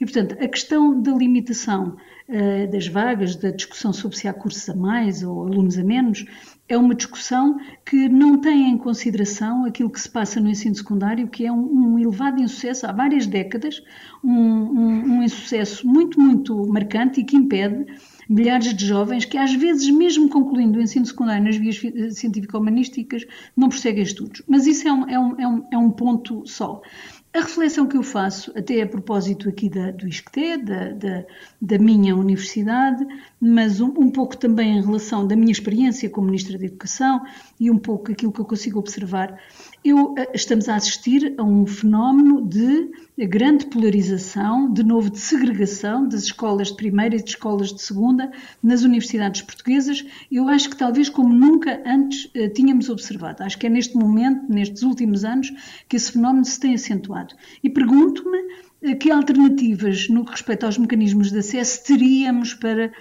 E, 0.00 0.04
portanto, 0.04 0.36
a 0.40 0.48
questão 0.48 1.00
da 1.00 1.12
limitação 1.12 1.96
uh, 2.28 2.70
das 2.70 2.88
vagas, 2.88 3.36
da 3.36 3.50
discussão 3.52 3.92
sobre 3.92 4.16
se 4.16 4.26
há 4.26 4.32
cursos 4.34 4.68
a 4.68 4.74
mais 4.74 5.22
ou 5.22 5.46
alunos 5.46 5.78
a 5.78 5.84
menos, 5.84 6.24
é 6.68 6.76
uma 6.76 6.96
discussão 6.96 7.60
que 7.84 8.08
não 8.08 8.40
tem 8.40 8.70
em 8.70 8.76
consideração 8.76 9.64
aquilo 9.64 9.88
que 9.88 10.00
se 10.00 10.08
passa 10.08 10.40
no 10.40 10.50
ensino 10.50 10.74
secundário, 10.74 11.28
que 11.28 11.46
é 11.46 11.52
um, 11.52 11.92
um 11.92 11.98
elevado 11.98 12.42
insucesso 12.42 12.88
há 12.88 12.92
várias 12.92 13.26
décadas, 13.28 13.80
um, 14.22 14.32
um, 14.32 15.04
um 15.14 15.22
insucesso 15.22 15.86
muito, 15.86 16.20
muito 16.20 16.66
marcante 16.66 17.20
e 17.20 17.24
que 17.24 17.36
impede 17.36 17.86
milhares 18.28 18.74
de 18.74 18.86
jovens 18.86 19.24
que, 19.24 19.38
às 19.38 19.52
vezes, 19.54 19.88
mesmo 19.90 20.28
concluindo 20.28 20.78
o 20.78 20.82
ensino 20.82 21.06
secundário 21.06 21.44
nas 21.44 21.56
vias 21.56 21.80
científico-humanísticas, 22.16 23.24
não 23.56 23.68
prosseguem 23.68 24.02
estudos. 24.02 24.42
Mas 24.46 24.66
isso 24.66 24.86
é 24.86 24.92
um, 24.92 25.08
é 25.08 25.18
um, 25.18 25.40
é 25.40 25.48
um, 25.48 25.68
é 25.72 25.78
um 25.78 25.90
ponto 25.90 26.46
só. 26.46 26.82
A 27.36 27.40
reflexão 27.40 27.86
que 27.86 27.98
eu 27.98 28.02
faço, 28.02 28.50
até 28.56 28.80
a 28.80 28.86
propósito 28.86 29.46
aqui 29.46 29.68
da, 29.68 29.90
do 29.90 30.08
ISCTE, 30.08 30.56
da, 30.56 30.92
da, 30.92 31.24
da 31.60 31.78
minha 31.78 32.16
universidade, 32.16 33.06
mas 33.38 33.78
um, 33.78 33.88
um, 33.88 34.10
pouco 34.10 34.38
também 34.38 34.78
em 34.78 34.82
relação 34.82 35.26
da 35.26 35.36
minha 35.36 35.52
experiência 35.52 36.08
como 36.08 36.28
Ministra 36.28 36.56
da 36.56 36.64
Educação 36.64 37.22
e 37.60 37.70
um 37.70 37.76
pouco 37.76 38.10
aquilo 38.10 38.32
que 38.32 38.40
eu 38.40 38.44
consigo 38.46 38.78
observar, 38.78 39.38
eu, 39.86 40.14
eh, 40.18 40.30
estamos 40.34 40.68
a 40.68 40.74
assistir 40.74 41.34
a 41.38 41.44
um 41.44 41.64
fenómeno 41.64 42.44
de 42.44 42.90
grande 43.26 43.66
polarização, 43.66 44.72
de 44.72 44.82
novo 44.82 45.08
de 45.08 45.18
segregação 45.18 46.08
das 46.08 46.24
escolas 46.24 46.68
de 46.68 46.76
primeira 46.76 47.14
e 47.14 47.22
de 47.22 47.30
escolas 47.30 47.72
de 47.72 47.80
segunda 47.80 48.30
nas 48.62 48.82
universidades 48.82 49.42
portuguesas. 49.42 50.04
Eu 50.30 50.48
acho 50.48 50.70
que 50.70 50.76
talvez 50.76 51.08
como 51.08 51.32
nunca 51.32 51.80
antes 51.86 52.24
uh, 52.26 52.48
tínhamos 52.52 52.88
observado. 52.88 53.44
Acho 53.44 53.56
que 53.58 53.66
é 53.66 53.70
neste 53.70 53.96
momento, 53.96 54.52
nestes 54.52 54.82
últimos 54.82 55.24
anos, 55.24 55.52
que 55.88 55.96
esse 55.96 56.12
fenómeno 56.12 56.44
se 56.44 56.58
tem 56.58 56.74
acentuado. 56.74 57.34
E 57.62 57.70
pergunto-me 57.70 58.38
que 59.00 59.10
alternativas 59.10 60.08
no 60.08 60.24
que 60.24 60.32
respeita 60.32 60.66
aos 60.66 60.78
mecanismos 60.78 61.30
de 61.30 61.38
acesso 61.38 61.82
teríamos 61.84 62.54
para 62.54 62.92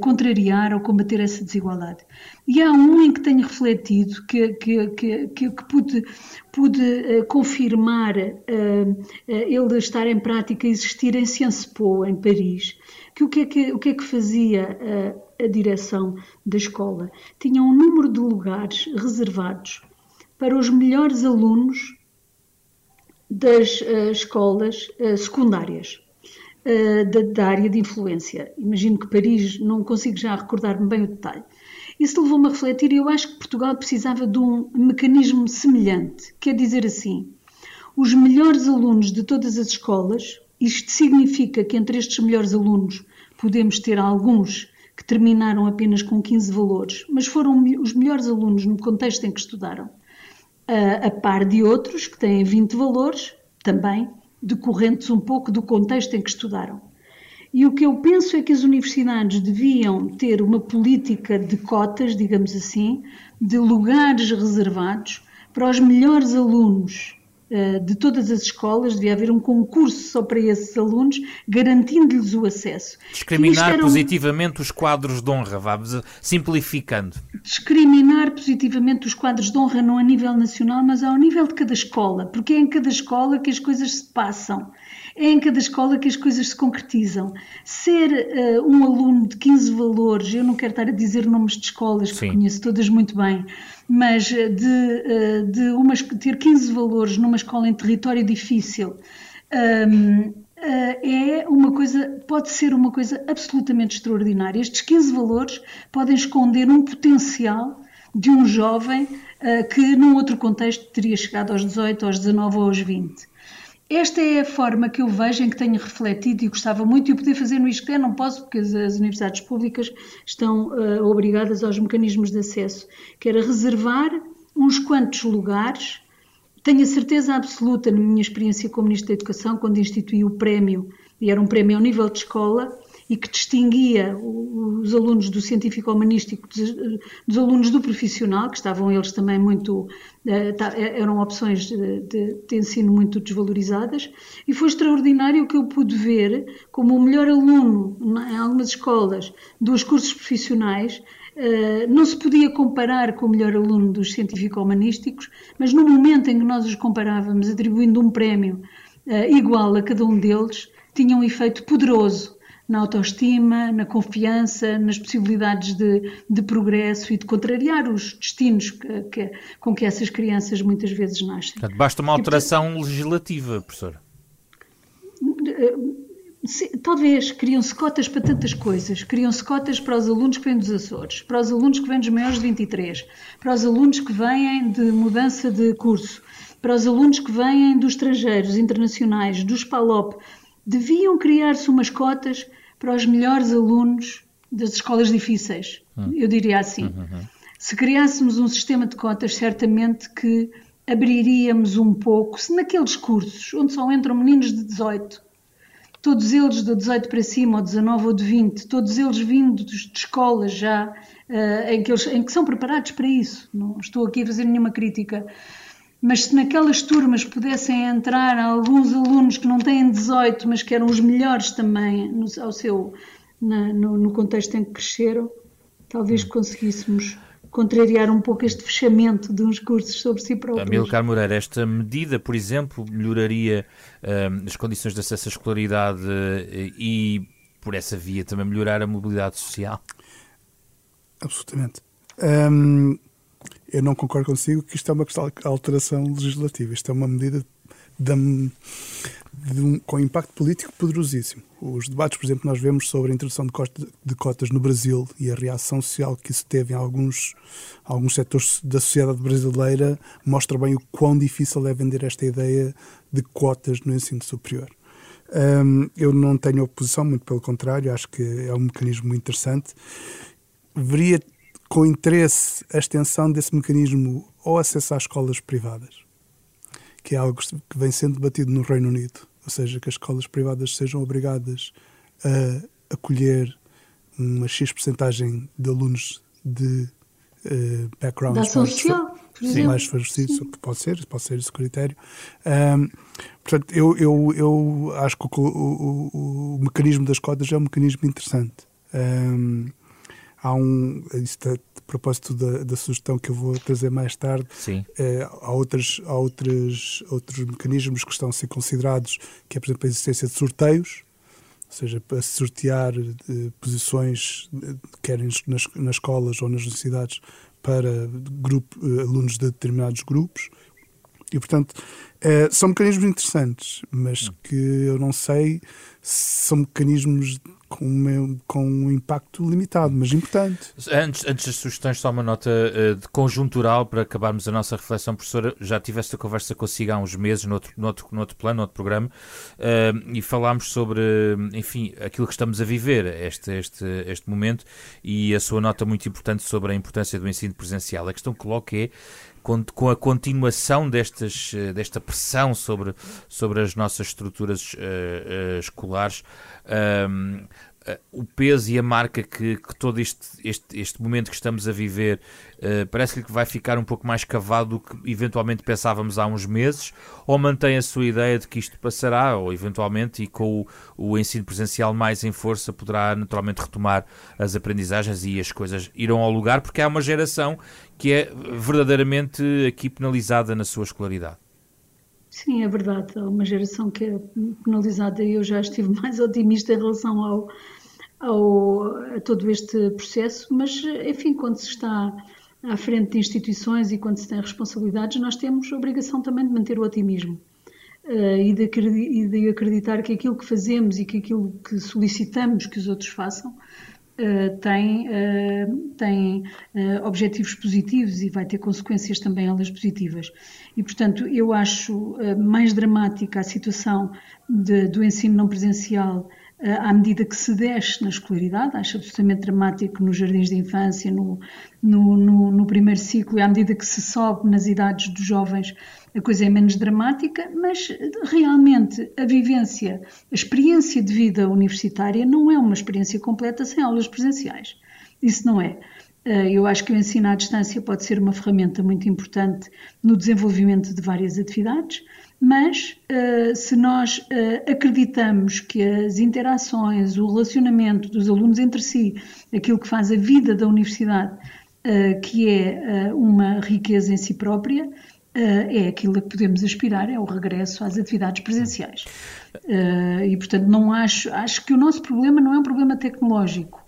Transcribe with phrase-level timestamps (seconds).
[0.00, 2.04] contrariar ou combater essa desigualdade.
[2.46, 6.04] E há um em que tenho refletido, que, que, que, que, pude,
[6.52, 12.76] pude uh, confirmar ele estar em prática, existir em Sciences Po, em Paris,
[13.14, 14.78] que o que é que, o que, é que fazia
[15.42, 17.10] a direção da escola?
[17.38, 19.82] Tinha um número de lugares reservados
[20.38, 21.99] para os melhores alunos
[23.30, 26.00] das escolas secundárias
[26.64, 28.52] uh, da, da, área de influência.
[28.58, 31.42] Imagino que Paris, não consigo já recordar-me bem o detalhe.
[31.98, 36.34] Isso levou-me a refletir e eu acho que Portugal precisava de um mecanismo semelhante.
[36.40, 37.28] Quer dizer assim,
[37.96, 43.04] os melhores alunos de todas as escolas, isto significa que entre estes melhores alunos
[43.36, 48.76] podemos ter alguns que terminaram apenas com 15 valores, mas foram os melhores alunos no
[48.76, 49.88] contexto em que estudaram,
[51.02, 54.08] a par de outros que têm 20 valores, também
[54.42, 56.80] decorrentes um pouco do contexto em que estudaram.
[57.52, 62.16] E o que eu penso é que as universidades deviam ter uma política de cotas,
[62.16, 63.02] digamos assim,
[63.40, 67.19] de lugares reservados para os melhores alunos
[67.82, 72.96] de todas as escolas, devia haver um concurso só para esses alunos, garantindo-lhes o acesso.
[73.12, 77.16] Discriminar positivamente os quadros de honra, vamos simplificando.
[77.42, 81.72] Discriminar positivamente os quadros de honra não a nível nacional, mas ao nível de cada
[81.72, 84.70] escola, porque é em cada escola que as coisas se passam.
[85.16, 87.34] É em cada escola que as coisas se concretizam.
[87.64, 91.66] Ser uh, um aluno de 15 valores, eu não quero estar a dizer nomes de
[91.66, 93.44] escolas, que conheço todas muito bem,
[93.92, 98.94] mas de, uh, de umas, ter 15 valores numa escola em território difícil.
[99.52, 104.60] Um, eh, é uma coisa, pode ser uma coisa absolutamente extraordinária.
[104.60, 107.80] Estes 15 valores podem esconder um potencial
[108.14, 112.62] de um jovem uh, que num outro contexto teria chegado aos 18, aos 19 ou
[112.64, 113.26] aos 20.
[113.92, 117.14] Esta é a forma que eu vejo em que tenho refletido e gostava muito de
[117.16, 119.92] poder fazer no ISCTE, não posso porque as, universidades públicas
[120.24, 122.86] estão uh, obrigadas aos mecanismos de acesso,
[123.18, 124.12] que era reservar
[124.54, 126.00] uns quantos lugares.
[126.62, 130.88] Tenho a certeza absoluta, na minha experiência como Ministro da Educação, quando instituí o prémio,
[131.20, 132.78] e era um prémio ao nível de escola,
[133.10, 136.72] e que distinguia os alunos do científico-humanístico dos,
[137.26, 139.88] dos, alunos do profissional, que estavam eles também muito,
[140.24, 140.54] eh,
[140.94, 142.02] eram opções de,
[142.46, 144.08] de, ensino muito desvalorizadas,
[144.46, 149.82] e foi extraordinário que eu pude ver como o melhor aluno em algumas escolas dos
[149.82, 151.02] cursos profissionais
[151.88, 156.44] não se podia comparar com o melhor aluno dos científico-humanísticos, mas no momento em que
[156.44, 158.60] nós os comparávamos, atribuindo um prémio
[159.30, 162.38] igual a cada um deles, tinha um efeito poderoso
[162.70, 169.02] na autoestima, na confiança, nas possibilidades de, de progresso e de contrariar os destinos que,
[169.10, 171.54] que, com que essas crianças muitas vezes nascem.
[171.54, 174.00] Portanto, basta uma alteração e, legislativa, professora.
[176.80, 179.02] Talvez criam-se cotas para tantas coisas.
[179.02, 182.08] Criam-se cotas para os alunos que vêm dos Açores, para os alunos que vêm dos
[182.08, 183.04] maiores de 23,
[183.40, 186.22] para os alunos que vêm de mudança de curso,
[186.62, 190.22] para os alunos que vêm dos estrangeiros, internacionais, dos PALOP.
[190.64, 192.46] Deviam criar-se umas cotas
[192.80, 196.10] para os melhores alunos das escolas difíceis, hum.
[196.14, 196.86] eu diria assim.
[196.86, 197.26] Hum, hum, hum.
[197.58, 200.50] Se criássemos um sistema de cotas, certamente que
[200.90, 205.22] abriríamos um pouco, se naqueles cursos onde só entram meninos de 18,
[206.00, 209.92] todos eles de 18 para cima, ou 19 ou de 20, todos eles vindos de
[209.94, 210.88] escolas já
[211.28, 213.48] uh, em, que eles, em que são preparados para isso.
[213.52, 215.26] Não estou aqui a fazer nenhuma crítica
[216.02, 220.86] mas se naquelas turmas pudessem entrar alguns alunos que não têm 18, mas que eram
[220.86, 222.94] os melhores também no, ao seu,
[223.40, 225.30] na, no, no, contexto em que cresceram,
[225.88, 227.18] talvez conseguíssemos
[227.50, 230.66] contrariar um pouco este fechamento de uns cursos sobre si próprios.
[230.66, 233.66] Amilcar Moreira, esta medida, por exemplo, melhoraria
[234.02, 237.28] uh, as condições de acesso à escolaridade uh, e,
[237.60, 239.82] por essa via, também melhorar a mobilidade social?
[241.20, 241.82] Absolutamente.
[242.22, 242.98] Um,
[243.72, 245.06] eu não concordo consigo que isto é uma
[245.44, 246.74] alteração legislativa.
[246.74, 247.44] Isto é uma medida
[247.98, 248.50] de,
[249.32, 251.42] de um, com impacto político poderosíssimo.
[251.60, 255.06] Os debates, por exemplo, nós vemos sobre a introdução de, cotas, de cotas no Brasil
[255.18, 257.34] e a reação social que isso teve em alguns,
[257.84, 262.74] alguns setores da sociedade brasileira mostra bem o quão difícil é vender esta ideia
[263.12, 264.68] de cotas no ensino superior.
[265.32, 269.74] Um, eu não tenho oposição, muito pelo contrário, acho que é um mecanismo muito interessante.
[270.74, 271.20] Veria
[271.70, 276.04] com interesse a extensão desse mecanismo ao acesso às escolas privadas,
[277.04, 280.26] que é algo que vem sendo debatido no Reino Unido, ou seja, que as escolas
[280.26, 281.72] privadas sejam obrigadas
[282.24, 283.56] a acolher
[284.18, 286.88] uma X percentagem de alunos de
[287.44, 289.16] uh, backgrounds mais, social,
[289.64, 291.96] mais favorecidos, pode ser, pode ser esse critério.
[292.44, 292.88] Um,
[293.44, 297.60] portanto, eu, eu, eu acho que o, o, o, o, mecanismo das cotas é um
[297.60, 298.68] mecanismo interessante.
[298.92, 299.68] Um,
[300.42, 301.04] há um.
[301.14, 304.46] Isto a, a propósito da, da, sugestão que eu vou trazer mais tarde,
[304.98, 309.18] é, há, outras, há outras, outros mecanismos que estão a ser considerados,
[309.48, 311.02] que é, por exemplo, a existência de sorteios,
[311.70, 317.20] ou seja, para sortear eh, posições, eh, querem nas, nas escolas ou nas universidades,
[317.62, 318.08] para
[318.40, 320.50] grupo, eh, alunos de determinados grupos.
[321.32, 321.74] E, portanto,
[322.50, 324.32] são mecanismos interessantes, mas hum.
[324.42, 325.60] que eu não sei
[326.02, 327.38] se são mecanismos
[327.70, 330.74] com, uma, com um impacto limitado, mas importante.
[330.92, 335.14] Antes, antes das sugestões, só uma nota uh, de conjuntural para acabarmos a nossa reflexão,
[335.14, 335.54] professora.
[335.60, 338.56] Já tive esta conversa consigo há uns meses, no outro, no outro, no outro plano,
[338.56, 341.00] no outro programa, uh, e falámos sobre,
[341.54, 344.64] enfim, aquilo que estamos a viver, este, este, este momento,
[345.02, 348.08] e a sua nota muito importante sobre a importância do ensino presencial.
[348.08, 348.90] A questão que coloco é
[349.42, 352.94] com, a continuação destas, eh, desta pressão sobre,
[353.28, 356.22] sobre as nossas estruturas uh, uh, escolares,
[358.12, 361.72] o peso e a marca que, que todo este, este, este, momento que estamos a
[361.72, 362.20] viver
[362.58, 366.44] uh, parece-lhe que vai ficar um pouco mais cavado do que eventualmente pensávamos há uns
[366.44, 366.92] meses,
[367.26, 371.18] ou mantém a sua ideia de que isto passará, ou eventualmente, e com o, o
[371.18, 374.04] ensino presencial mais em força, poderá naturalmente retomar
[374.38, 377.58] as aprendizagens e as coisas irão ao lugar, porque há uma geração
[377.96, 381.38] que é verdadeiramente aqui penalizada na sua escolaridade.
[382.42, 383.18] Sim, é verdade.
[383.18, 384.18] Há uma geração que é
[384.64, 387.48] penalizada e eu já estive mais otimista em relação ao,
[388.18, 392.16] ao, a todo este processo, mas, enfim, quando se está
[392.62, 396.52] à frente de instituições e quando se tem responsabilidades, nós temos a obrigação também de
[396.52, 397.38] manter o otimismo.
[398.04, 402.66] Uh, e, de, e, de, acreditar que aquilo que fazemos e que aquilo que solicitamos
[402.66, 403.54] que os outros façam
[404.20, 406.44] uh, tem, uh, tem
[407.04, 410.30] objetivos positivos e vai ter consequências também elas positivas.
[410.76, 414.12] E, portanto, eu acho mais dramática a situação
[414.48, 416.28] de, do ensino não presencial
[416.62, 421.40] à medida que se desce na escolaridade, acho absolutamente dramático nos jardins de infância, no,
[421.82, 425.74] no, no, no primeiro ciclo, e à medida que se sobe nas idades dos jovens,
[426.14, 427.88] a coisa é menos dramática, mas
[428.24, 434.08] realmente a vivência, a experiência de vida universitária não é uma experiência completa sem aulas
[434.08, 434.76] presenciais.
[435.22, 435.78] Isso não é.
[436.24, 439.70] Eh, eu acho que o ensino à distância pode ser uma ferramenta muito importante
[440.02, 442.04] no desenvolvimento de várias atividades
[442.40, 449.14] Mas uh, se nós uh, acreditamos que as interações, o relacionamento dos alunos entre si,
[449.54, 451.36] aquilo que faz a vida da universidade,
[452.22, 454.90] que é uma riqueza em si própria,
[455.34, 459.04] é aquilo a que podemos aspirar, é o regresso às atividades presenciais.
[460.28, 463.84] e, portanto, não acho, acho que o nosso problema não é um problema tecnológico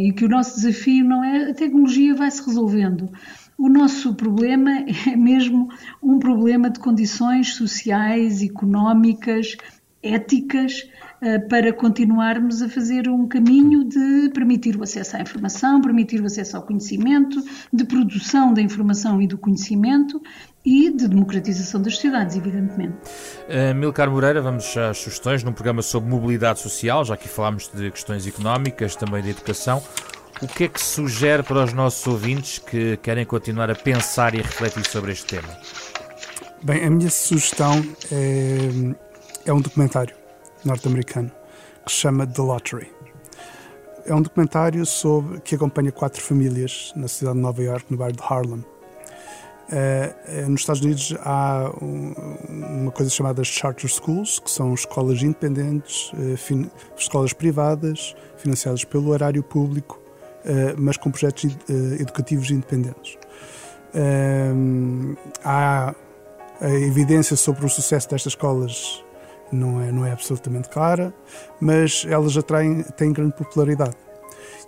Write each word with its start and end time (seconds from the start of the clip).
e 0.00 0.12
que 0.12 0.24
o 0.24 0.28
nosso 0.28 0.56
desafio 0.56 1.04
não 1.04 1.24
é 1.24 1.50
a 1.50 1.54
tecnologia 1.54 2.14
vai 2.14 2.30
se 2.30 2.44
resolvendo. 2.44 3.10
O 3.58 3.68
nosso 3.68 4.14
problema 4.14 4.70
é 5.10 5.16
mesmo 5.16 5.68
um 6.00 6.20
problema 6.20 6.70
de 6.70 6.78
condições 6.78 7.54
sociais, 7.54 8.40
económicas, 8.40 9.56
éticas, 10.02 10.88
eh, 11.20 11.38
para 11.40 11.72
continuarmos 11.72 12.62
a 12.62 12.68
fazer 12.68 13.08
um 13.08 13.26
caminho 13.26 13.84
de 13.84 14.30
permitir 14.32 14.76
o 14.76 14.82
acesso 14.82 15.16
à 15.16 15.20
informação, 15.20 15.80
permitir 15.80 16.20
o 16.20 16.26
acesso 16.26 16.56
ao 16.56 16.62
conhecimento, 16.62 17.42
de 17.72 17.84
produção 17.84 18.54
da 18.54 18.62
informação 18.62 19.20
e 19.20 19.26
do 19.26 19.36
conhecimento 19.36 20.22
e 20.64 20.90
de 20.90 21.08
democratização 21.08 21.82
das 21.82 21.94
sociedades, 21.94 22.36
evidentemente. 22.36 22.96
Uh, 23.48 23.74
Milcar 23.74 24.10
Moreira, 24.10 24.40
vamos 24.40 24.76
às 24.76 24.98
sugestões 24.98 25.42
num 25.42 25.52
programa 25.52 25.82
sobre 25.82 26.08
mobilidade 26.08 26.60
social, 26.60 27.04
já 27.04 27.16
que 27.16 27.28
falámos 27.28 27.68
de 27.68 27.90
questões 27.90 28.26
económicas, 28.26 28.94
também 28.94 29.22
de 29.22 29.30
educação. 29.30 29.82
O 30.40 30.46
que 30.46 30.64
é 30.64 30.68
que 30.68 30.80
sugere 30.80 31.42
para 31.42 31.64
os 31.64 31.72
nossos 31.72 32.06
ouvintes 32.06 32.60
que 32.60 32.96
querem 32.98 33.24
continuar 33.24 33.70
a 33.70 33.74
pensar 33.74 34.34
e 34.34 34.40
a 34.40 34.42
refletir 34.42 34.86
sobre 34.86 35.10
este 35.10 35.26
tema? 35.26 35.48
Bem, 36.62 36.84
a 36.84 36.90
minha 36.90 37.10
sugestão 37.10 37.84
é, 38.12 38.68
é 39.48 39.52
um 39.52 39.60
documentário 39.60 40.14
norte-americano 40.62 41.30
que 41.84 41.90
se 41.90 41.98
chama 41.98 42.26
The 42.26 42.42
Lottery. 42.42 42.92
É 44.04 44.14
um 44.14 44.20
documentário 44.20 44.84
sobre 44.84 45.40
que 45.40 45.54
acompanha 45.54 45.90
quatro 45.90 46.20
famílias 46.20 46.92
na 46.94 47.08
cidade 47.08 47.36
de 47.36 47.42
Nova 47.42 47.62
York, 47.62 47.86
no 47.90 47.96
bairro 47.96 48.14
de 48.14 48.22
Harlem. 48.22 48.64
Uh, 49.70 50.50
nos 50.50 50.60
Estados 50.60 50.82
Unidos 50.82 51.14
há 51.20 51.70
um, 51.82 52.14
uma 52.48 52.90
coisa 52.90 53.10
chamada 53.10 53.42
charter 53.42 53.88
schools, 53.88 54.38
que 54.38 54.50
são 54.50 54.72
escolas 54.74 55.22
independentes, 55.22 56.12
uh, 56.12 56.70
escolas 56.96 57.32
privadas, 57.32 58.14
financiadas 58.36 58.84
pelo 58.84 59.14
erário 59.14 59.42
público, 59.42 59.98
uh, 60.44 60.74
mas 60.78 60.96
com 60.98 61.10
projetos 61.10 61.56
educativos 61.98 62.50
independentes. 62.50 63.16
há 65.44 65.94
a 66.60 66.70
evidência 66.70 67.36
sobre 67.36 67.64
o 67.64 67.68
sucesso 67.68 68.08
destas 68.10 68.32
escolas 68.32 69.04
não 69.52 69.80
é, 69.80 69.92
não 69.92 70.04
é 70.04 70.12
absolutamente 70.12 70.68
clara, 70.68 71.12
mas 71.60 72.06
elas 72.08 72.36
atraem, 72.36 72.82
têm 72.96 73.12
grande 73.12 73.34
popularidade. 73.34 73.96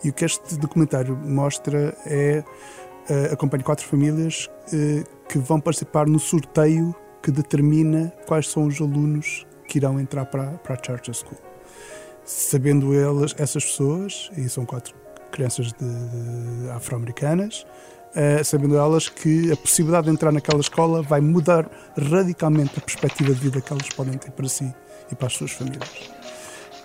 E 0.02 0.10
o 0.10 0.12
que 0.12 0.24
este 0.24 0.56
documentário 0.56 1.16
mostra 1.16 1.96
é 2.06 2.42
uh, 3.10 3.32
acompanha 3.32 3.62
quatro 3.62 3.86
famílias 3.86 4.48
uh, 4.72 5.26
que 5.28 5.38
vão 5.38 5.60
participar 5.60 6.06
no 6.06 6.18
sorteio 6.18 6.94
que 7.22 7.30
determina 7.30 8.12
quais 8.26 8.48
são 8.48 8.66
os 8.66 8.80
alunos 8.80 9.46
que 9.68 9.78
irão 9.78 10.00
entrar 10.00 10.26
para, 10.26 10.52
para 10.52 10.74
a 10.74 10.78
Charter 10.82 11.14
School. 11.14 11.38
Sabendo 12.24 12.94
elas, 12.94 13.34
essas 13.38 13.64
pessoas, 13.64 14.30
e 14.36 14.48
são 14.48 14.64
quatro 14.64 14.94
crianças 15.30 15.72
afro-americanas, 16.74 17.66
uh, 18.14 18.44
sabendo 18.44 18.76
elas 18.76 19.08
que 19.08 19.52
a 19.52 19.56
possibilidade 19.56 20.06
de 20.06 20.12
entrar 20.12 20.32
naquela 20.32 20.60
escola 20.60 21.02
vai 21.02 21.20
mudar 21.20 21.68
radicalmente 21.96 22.78
a 22.78 22.80
perspectiva 22.80 23.32
de 23.34 23.40
vida 23.40 23.60
que 23.60 23.72
elas 23.72 23.88
podem 23.90 24.16
ter 24.18 24.30
para 24.30 24.48
si 24.48 24.72
e 25.10 25.14
para 25.14 25.26
as 25.26 25.34
suas 25.34 25.52
famílias. 25.52 26.10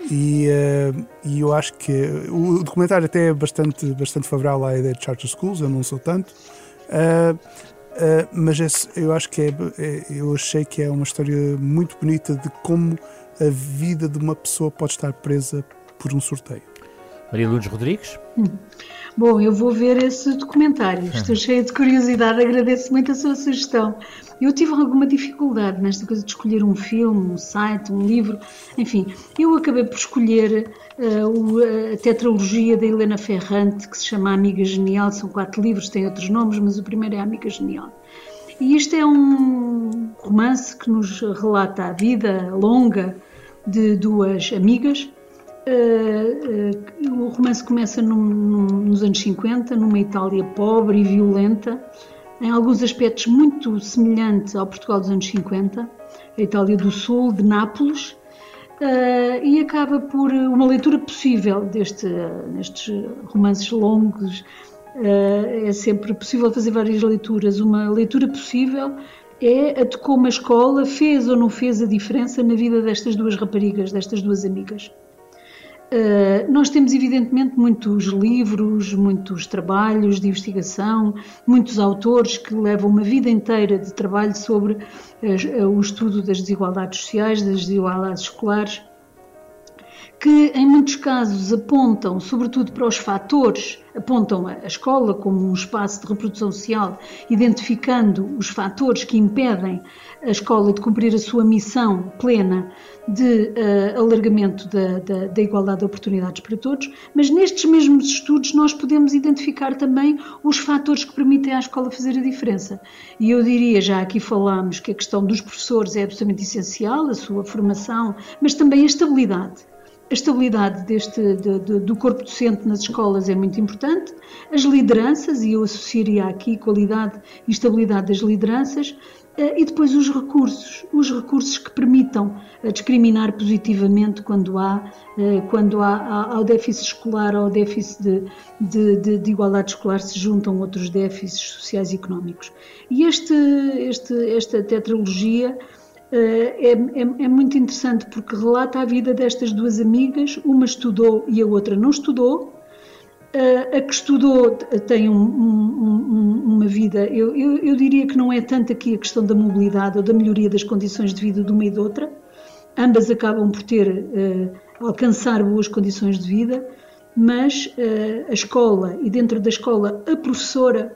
E, 0.10 0.48
uh, 0.48 1.08
e 1.24 1.40
eu 1.40 1.54
acho 1.54 1.74
que 1.74 1.92
o 2.30 2.64
documentário 2.64 3.06
até 3.06 3.30
é 3.30 3.34
bastante, 3.34 3.88
bastante 3.94 4.28
favorável 4.28 4.66
à 4.66 4.78
ideia 4.78 4.94
de 4.94 5.04
charter 5.04 5.30
schools, 5.30 5.62
eu 5.62 5.70
não 5.70 5.82
sou 5.82 5.98
tanto, 5.98 6.32
uh, 6.90 7.38
mas 8.32 8.90
eu 8.96 9.14
acho 9.14 9.30
que 9.30 9.42
é, 9.42 9.48
é, 9.80 10.06
eu 10.10 10.34
achei 10.34 10.66
que 10.66 10.82
é 10.82 10.90
uma 10.90 11.04
história 11.04 11.58
muito 11.58 11.98
bonita 11.98 12.36
de 12.36 12.50
como 12.62 12.98
a 13.40 13.50
vida 13.50 14.08
de 14.10 14.18
uma 14.18 14.36
pessoa 14.36 14.70
pode 14.70 14.94
estar 14.94 15.14
presa 15.14 15.64
por 15.98 16.14
um 16.14 16.20
sorteio. 16.20 16.75
Maria 17.36 17.50
Lourdes 17.50 17.70
Rodrigues? 17.70 18.18
Hum. 18.38 18.46
Bom, 19.18 19.42
eu 19.42 19.52
vou 19.52 19.70
ver 19.70 20.02
esse 20.02 20.38
documentário. 20.38 21.04
Estou 21.14 21.36
cheia 21.36 21.62
de 21.62 21.74
curiosidade, 21.74 22.42
agradeço 22.42 22.94
muito 22.94 23.12
a 23.12 23.16
sua 23.16 23.36
sugestão. 23.36 23.98
Eu 24.40 24.54
tive 24.54 24.72
alguma 24.72 25.06
dificuldade 25.06 25.82
nesta 25.82 26.06
coisa 26.06 26.24
de 26.24 26.32
escolher 26.32 26.64
um 26.64 26.74
filme, 26.74 27.34
um 27.34 27.38
site, 27.38 27.92
um 27.92 28.00
livro, 28.00 28.40
enfim. 28.78 29.08
Eu 29.38 29.54
acabei 29.54 29.84
por 29.84 29.98
escolher 29.98 30.72
uh, 30.98 31.94
a 31.94 31.98
tetralogia 31.98 32.78
da 32.78 32.86
Helena 32.86 33.18
Ferrante, 33.18 33.90
que 33.90 33.98
se 33.98 34.06
chama 34.06 34.34
Amiga 34.34 34.64
Genial. 34.64 35.12
São 35.12 35.28
quatro 35.28 35.62
livros, 35.62 35.90
tem 35.90 36.06
outros 36.06 36.30
nomes, 36.30 36.58
mas 36.60 36.80
o 36.80 36.84
primeiro 36.84 37.16
é 37.16 37.20
Amiga 37.20 37.50
Genial. 37.50 37.90
E 38.62 38.78
este 38.78 38.96
é 38.96 39.06
um 39.06 40.12
romance 40.20 40.78
que 40.78 40.90
nos 40.90 41.20
relata 41.20 41.84
a 41.84 41.92
vida 41.92 42.50
longa 42.56 43.14
de 43.68 43.98
duas 43.98 44.54
amigas 44.54 45.10
Uh, 45.68 47.10
uh, 47.10 47.24
o 47.24 47.30
romance 47.30 47.64
começa 47.64 48.00
num, 48.00 48.24
num, 48.24 48.68
nos 48.68 49.02
anos 49.02 49.20
50, 49.20 49.76
numa 49.76 49.98
Itália 49.98 50.44
pobre 50.44 51.00
e 51.00 51.04
violenta, 51.04 51.84
em 52.40 52.52
alguns 52.52 52.84
aspectos 52.84 53.26
muito 53.26 53.80
semelhante 53.80 54.56
ao 54.56 54.68
Portugal 54.68 55.00
dos 55.00 55.10
anos 55.10 55.26
50, 55.26 55.90
a 56.38 56.42
Itália 56.42 56.78
do 56.78 56.92
Sul, 56.92 57.34
de 57.34 57.44
Nápoles, 57.44 58.12
uh, 58.80 59.44
e 59.44 59.60
acaba 59.60 60.00
por 60.00 60.32
uma 60.32 60.68
leitura 60.68 61.00
possível 61.00 61.62
deste, 61.62 62.08
nestes 62.54 62.94
romances 63.26 63.72
longos. 63.72 64.46
é 65.02 65.72
sempre 65.72 66.14
possível 66.14 66.52
fazer 66.52 66.72
várias 66.72 67.02
leituras. 67.02 67.60
Uma 67.60 67.90
leitura 67.90 68.28
possível 68.28 68.96
é 69.42 69.82
a 69.82 69.84
de 69.84 69.98
como 69.98 70.28
a 70.28 70.30
escola 70.30 70.86
fez 70.86 71.28
ou 71.28 71.36
não 71.36 71.50
fez 71.50 71.82
a 71.82 71.88
diferença 71.88 72.44
na 72.44 72.54
vida 72.54 72.84
destas 72.84 73.16
duas 73.16 73.36
raparigas, 73.36 73.92
destas 73.92 74.22
duas 74.22 74.46
amigas. 74.46 74.92
Uh, 75.96 76.52
nós 76.52 76.70
temos, 76.70 76.92
evidentemente, 76.92 77.58
muitos 77.58 78.08
livros, 78.08 78.94
muitos 78.94 79.48
trabalhos 79.48 80.20
de 80.20 80.28
investigação, 80.28 81.14
muitos 81.48 81.80
autores 81.80 82.38
que 82.38 82.54
levam 82.54 82.90
uma 82.90 83.02
vida 83.02 83.30
inteira 83.30 83.80
de 83.80 83.94
trabalho 83.94 84.36
sobre 84.36 84.74
uh, 84.74 85.66
o 85.70 85.80
estudo 85.80 86.22
das 86.22 86.42
desigualdades 86.42 87.00
sociais, 87.00 87.42
das 87.42 87.62
desigualdades 87.62 88.24
escolares, 88.24 88.82
que 90.26 90.52
em 90.56 90.66
muitos 90.66 90.96
casos 90.96 91.54
apontam, 91.54 92.20
sobretudo 92.20 92.72
para 92.72 92.88
os 92.88 92.98
fatores, 92.98 93.78
apontam 93.96 94.48
a 94.48 94.66
escola 94.66 95.14
como 95.14 95.40
um 95.40 95.54
espaço 95.54 96.02
de 96.02 96.08
reprodução 96.08 96.52
social, 96.52 96.98
identificando 97.30 98.36
os 98.36 98.50
fatores 98.50 99.04
que 99.04 99.20
impedem 99.20 99.84
a 100.24 100.32
escola 100.32 100.74
de 100.74 100.82
cumprir 100.82 101.14
a 101.14 101.20
sua 101.20 101.46
missão 101.46 102.12
plena 102.18 102.72
de 103.08 103.52
uh, 103.52 104.00
alargamento 104.00 104.68
da, 104.68 104.98
da, 104.98 105.28
da, 105.28 105.42
igualdade 105.44 105.82
de 105.82 105.86
oportunidades 105.86 106.42
para 106.42 106.58
todos, 106.58 106.92
mas 107.14 107.30
nestes 107.30 107.66
mesmos 107.66 108.06
estudos 108.06 108.52
nós 108.56 108.74
podemos 108.74 109.14
identificar 109.14 109.76
também 109.76 110.18
os 110.44 110.58
fatores 110.58 111.04
que 111.04 111.14
permitem 111.14 111.54
à 111.54 111.60
escola 111.60 111.92
fazer 111.92 112.18
a 112.18 112.24
diferença. 112.24 112.82
E 113.20 113.30
eu 113.30 113.44
diria, 113.44 113.80
já 113.80 114.02
aqui 114.02 114.20
falámos 114.20 114.80
que 114.80 114.90
a 114.90 114.96
questão 114.96 115.24
dos 115.24 115.40
professores 115.40 115.96
é 115.96 116.02
absolutamente 116.02 116.42
essencial, 116.42 117.12
a 117.12 117.14
sua 117.14 117.44
formação, 117.44 118.16
mas 118.42 118.56
também 118.56 118.82
a 118.82 118.86
estabilidade. 118.86 119.75
A 120.10 120.14
estabilidade 120.14 120.86
deste, 120.86 121.36
de, 121.36 121.60
de, 121.60 121.80
do 121.80 121.96
corpo 121.96 122.24
docente 122.24 122.68
nas 122.68 122.82
escolas 122.82 123.28
é 123.28 123.34
muito 123.34 123.60
importante, 123.60 124.14
as 124.52 124.62
lideranças, 124.62 125.42
e 125.42 125.54
eu 125.54 125.64
associaria 125.64 126.26
aqui 126.26 126.58
qualidade 126.58 127.20
e 127.48 127.52
estabilidade 127.52 128.08
das 128.08 128.18
lideranças, 128.18 128.96
eh, 129.38 129.60
e 129.60 129.66
depois 129.66 129.96
os 129.96 130.08
recursos, 130.10 130.86
os 130.94 131.12
recursos 131.12 131.58
que 131.58 131.72
permitam 131.72 132.40
eh, 132.64 132.72
discriminar 132.72 133.34
positivamente 133.34 134.22
quando 134.22 134.60
há, 134.60 134.92
eh, 135.18 135.42
quando 135.50 135.82
há 135.82 136.36
ao 136.36 136.44
déficit 136.44 136.86
escolar, 136.86 137.36
ao 137.36 137.50
déficit 137.50 138.04
de, 138.04 138.24
de, 138.62 138.96
de, 138.98 139.18
de 139.18 139.32
igualdade 139.32 139.72
escolar 139.72 140.00
se 140.00 140.20
juntam 140.20 140.60
outros 140.60 140.90
déficits 140.90 141.42
sociais 141.42 141.92
e 141.92 141.96
económicos. 141.96 142.52
E 142.90 143.04
este, 143.06 143.34
este, 143.34 144.14
esta 144.38 144.64
tetralogia 144.64 145.58
é, 146.16 146.72
é, 146.72 147.02
é, 147.02 147.28
muito 147.28 147.58
interessante 147.58 148.06
porque 148.08 148.36
relata 148.36 148.80
a 148.80 148.86
vida 148.86 149.14
destas 149.14 149.52
duas 149.52 149.80
amigas, 149.80 150.40
uma 150.46 150.66
estudou 150.66 151.26
e 151.28 151.42
a 151.42 151.46
outra 151.46 151.76
não 151.76 151.90
estudou, 151.90 152.54
a 153.74 153.82
que 153.82 153.94
estudou 153.94 154.52
tem 154.88 155.10
um, 155.10 155.14
um, 155.14 156.44
uma 156.46 156.68
vida, 156.68 157.06
eu, 157.08 157.36
eu, 157.36 157.58
eu, 157.58 157.76
diria 157.76 158.08
que 158.08 158.18
não 158.18 158.32
é 158.32 158.40
tanto 158.40 158.72
aqui 158.72 158.96
a 158.96 158.98
questão 158.98 159.26
da 159.26 159.36
mobilidade 159.36 159.98
ou 159.98 160.04
da 160.04 160.14
melhoria 160.14 160.50
das 160.50 160.64
condições 160.64 161.14
de 161.14 161.22
vida 161.22 161.44
de 161.44 161.52
uma 161.52 161.66
e 161.66 161.70
de 161.70 161.78
outra, 161.78 162.10
ambas 162.78 163.10
acabam 163.12 163.52
por 163.52 163.62
ter, 163.64 163.88
uh, 163.90 164.86
alcançar 164.86 165.44
boas 165.44 165.68
condições 165.68 166.18
de 166.18 166.30
vida, 166.30 166.66
mas 167.16 167.66
uh, 167.78 168.30
a 168.30 168.34
escola 168.34 168.98
e 169.02 169.10
dentro 169.10 169.40
da 169.40 169.50
escola 169.50 170.02
a 170.10 170.16
professora 170.16 170.96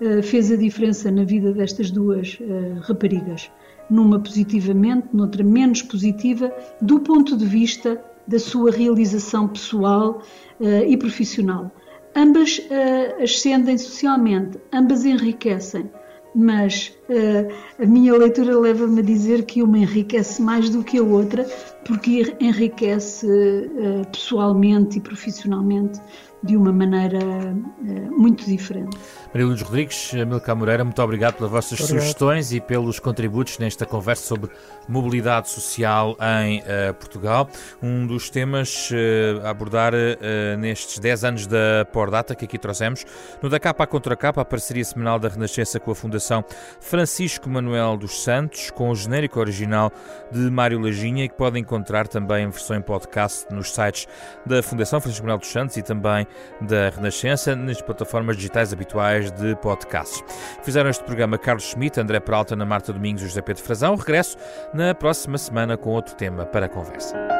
uh, 0.00 0.22
fez 0.22 0.50
a 0.50 0.56
diferença 0.56 1.10
na 1.10 1.24
vida 1.24 1.52
destas 1.52 1.90
duas 1.90 2.38
raparigas. 2.82 3.50
Numa 3.90 4.18
positivamente, 4.18 5.08
noutra 5.12 5.44
menos 5.44 5.82
positiva, 5.82 6.52
do 6.80 7.00
ponto 7.00 7.36
de 7.36 7.46
vista 7.46 8.02
da 8.26 8.38
sua 8.38 8.70
realização 8.70 9.48
pessoal 9.48 10.22
uh, 10.60 10.64
e 10.86 10.96
profissional. 10.96 11.70
Ambas 12.14 12.58
uh, 12.58 13.22
ascendem 13.22 13.78
socialmente, 13.78 14.58
ambas 14.72 15.04
enriquecem, 15.04 15.90
mas 16.34 16.92
uh, 17.08 17.82
a 17.82 17.86
minha 17.86 18.16
leitura 18.16 18.58
leva-me 18.58 19.00
a 19.00 19.02
dizer 19.02 19.44
que 19.44 19.62
uma 19.62 19.78
enriquece 19.78 20.40
mais 20.42 20.70
do 20.70 20.82
que 20.82 20.98
a 20.98 21.02
outra, 21.02 21.44
porque 21.84 22.34
enriquece 22.40 23.26
pessoalmente 24.10 24.98
e 24.98 25.00
profissionalmente 25.00 26.00
de 26.42 26.56
uma 26.56 26.72
maneira 26.72 27.18
uh, 27.18 28.20
muito 28.20 28.44
diferente. 28.46 28.96
Maria 29.28 29.46
Lourdes 29.46 29.62
Rodrigues, 29.62 30.12
Milka 30.12 30.54
Moreira, 30.54 30.84
muito 30.84 31.02
obrigado 31.02 31.34
pelas 31.34 31.50
vossas 31.50 31.80
obrigado. 31.80 32.00
sugestões 32.00 32.52
e 32.52 32.60
pelos 32.60 33.00
contributos 33.00 33.58
nesta 33.58 33.84
conversa 33.84 34.22
sobre 34.22 34.50
mobilidade 34.88 35.50
social 35.50 36.16
em 36.42 36.60
uh, 36.60 36.94
Portugal. 36.94 37.48
Um 37.82 38.06
dos 38.06 38.30
temas 38.30 38.90
uh, 38.90 39.44
a 39.44 39.50
abordar 39.50 39.92
nestes 40.58 40.98
10 40.98 41.24
anos 41.24 41.46
da 41.46 41.86
Pordata 41.92 42.34
que 42.34 42.44
aqui 42.44 42.58
trouxemos, 42.58 43.04
no 43.42 43.48
da 43.48 43.58
capa 43.58 43.84
à 43.84 43.86
contra 43.86 44.14
capa, 44.14 44.40
a 44.40 44.44
parceria 44.44 44.84
semanal 44.84 45.18
da 45.18 45.28
Renascença 45.28 45.80
com 45.80 45.90
a 45.90 45.94
Fundação 45.94 46.44
Francisco 46.80 46.95
Manuel 47.48 47.96
dos 47.96 48.22
Santos, 48.22 48.70
com 48.70 48.90
o 48.90 48.94
genérico 48.94 49.40
original 49.40 49.92
de 50.30 50.50
Mário 50.50 50.78
Lajinha 50.78 51.24
e 51.24 51.28
que 51.28 51.34
podem 51.34 51.62
encontrar 51.62 52.08
também 52.08 52.44
em 52.44 52.50
versão 52.50 52.76
em 52.76 52.80
podcast 52.80 53.46
nos 53.52 53.72
sites 53.72 54.06
da 54.44 54.62
Fundação 54.62 55.00
Francisco 55.00 55.24
Manuel 55.24 55.38
dos 55.38 55.48
Santos 55.48 55.76
e 55.76 55.82
também 55.82 56.26
da 56.60 56.90
Renascença 56.90 57.54
nas 57.54 57.80
plataformas 57.82 58.36
digitais 58.36 58.72
habituais 58.72 59.30
de 59.32 59.54
podcasts. 59.56 60.22
Fizeram 60.62 60.88
este 60.88 61.04
programa 61.04 61.36
Carlos 61.36 61.64
Schmidt, 61.64 62.00
André 62.00 62.20
Peralta, 62.20 62.54
Ana 62.54 62.64
Marta 62.64 62.92
Domingos 62.92 63.22
e 63.22 63.26
José 63.26 63.42
Pedro 63.42 63.62
Frazão. 63.62 63.94
Regresso 63.96 64.36
na 64.72 64.94
próxima 64.94 65.38
semana 65.38 65.76
com 65.76 65.90
outro 65.90 66.14
tema 66.14 66.46
para 66.46 66.66
a 66.66 66.68
conversa. 66.68 67.35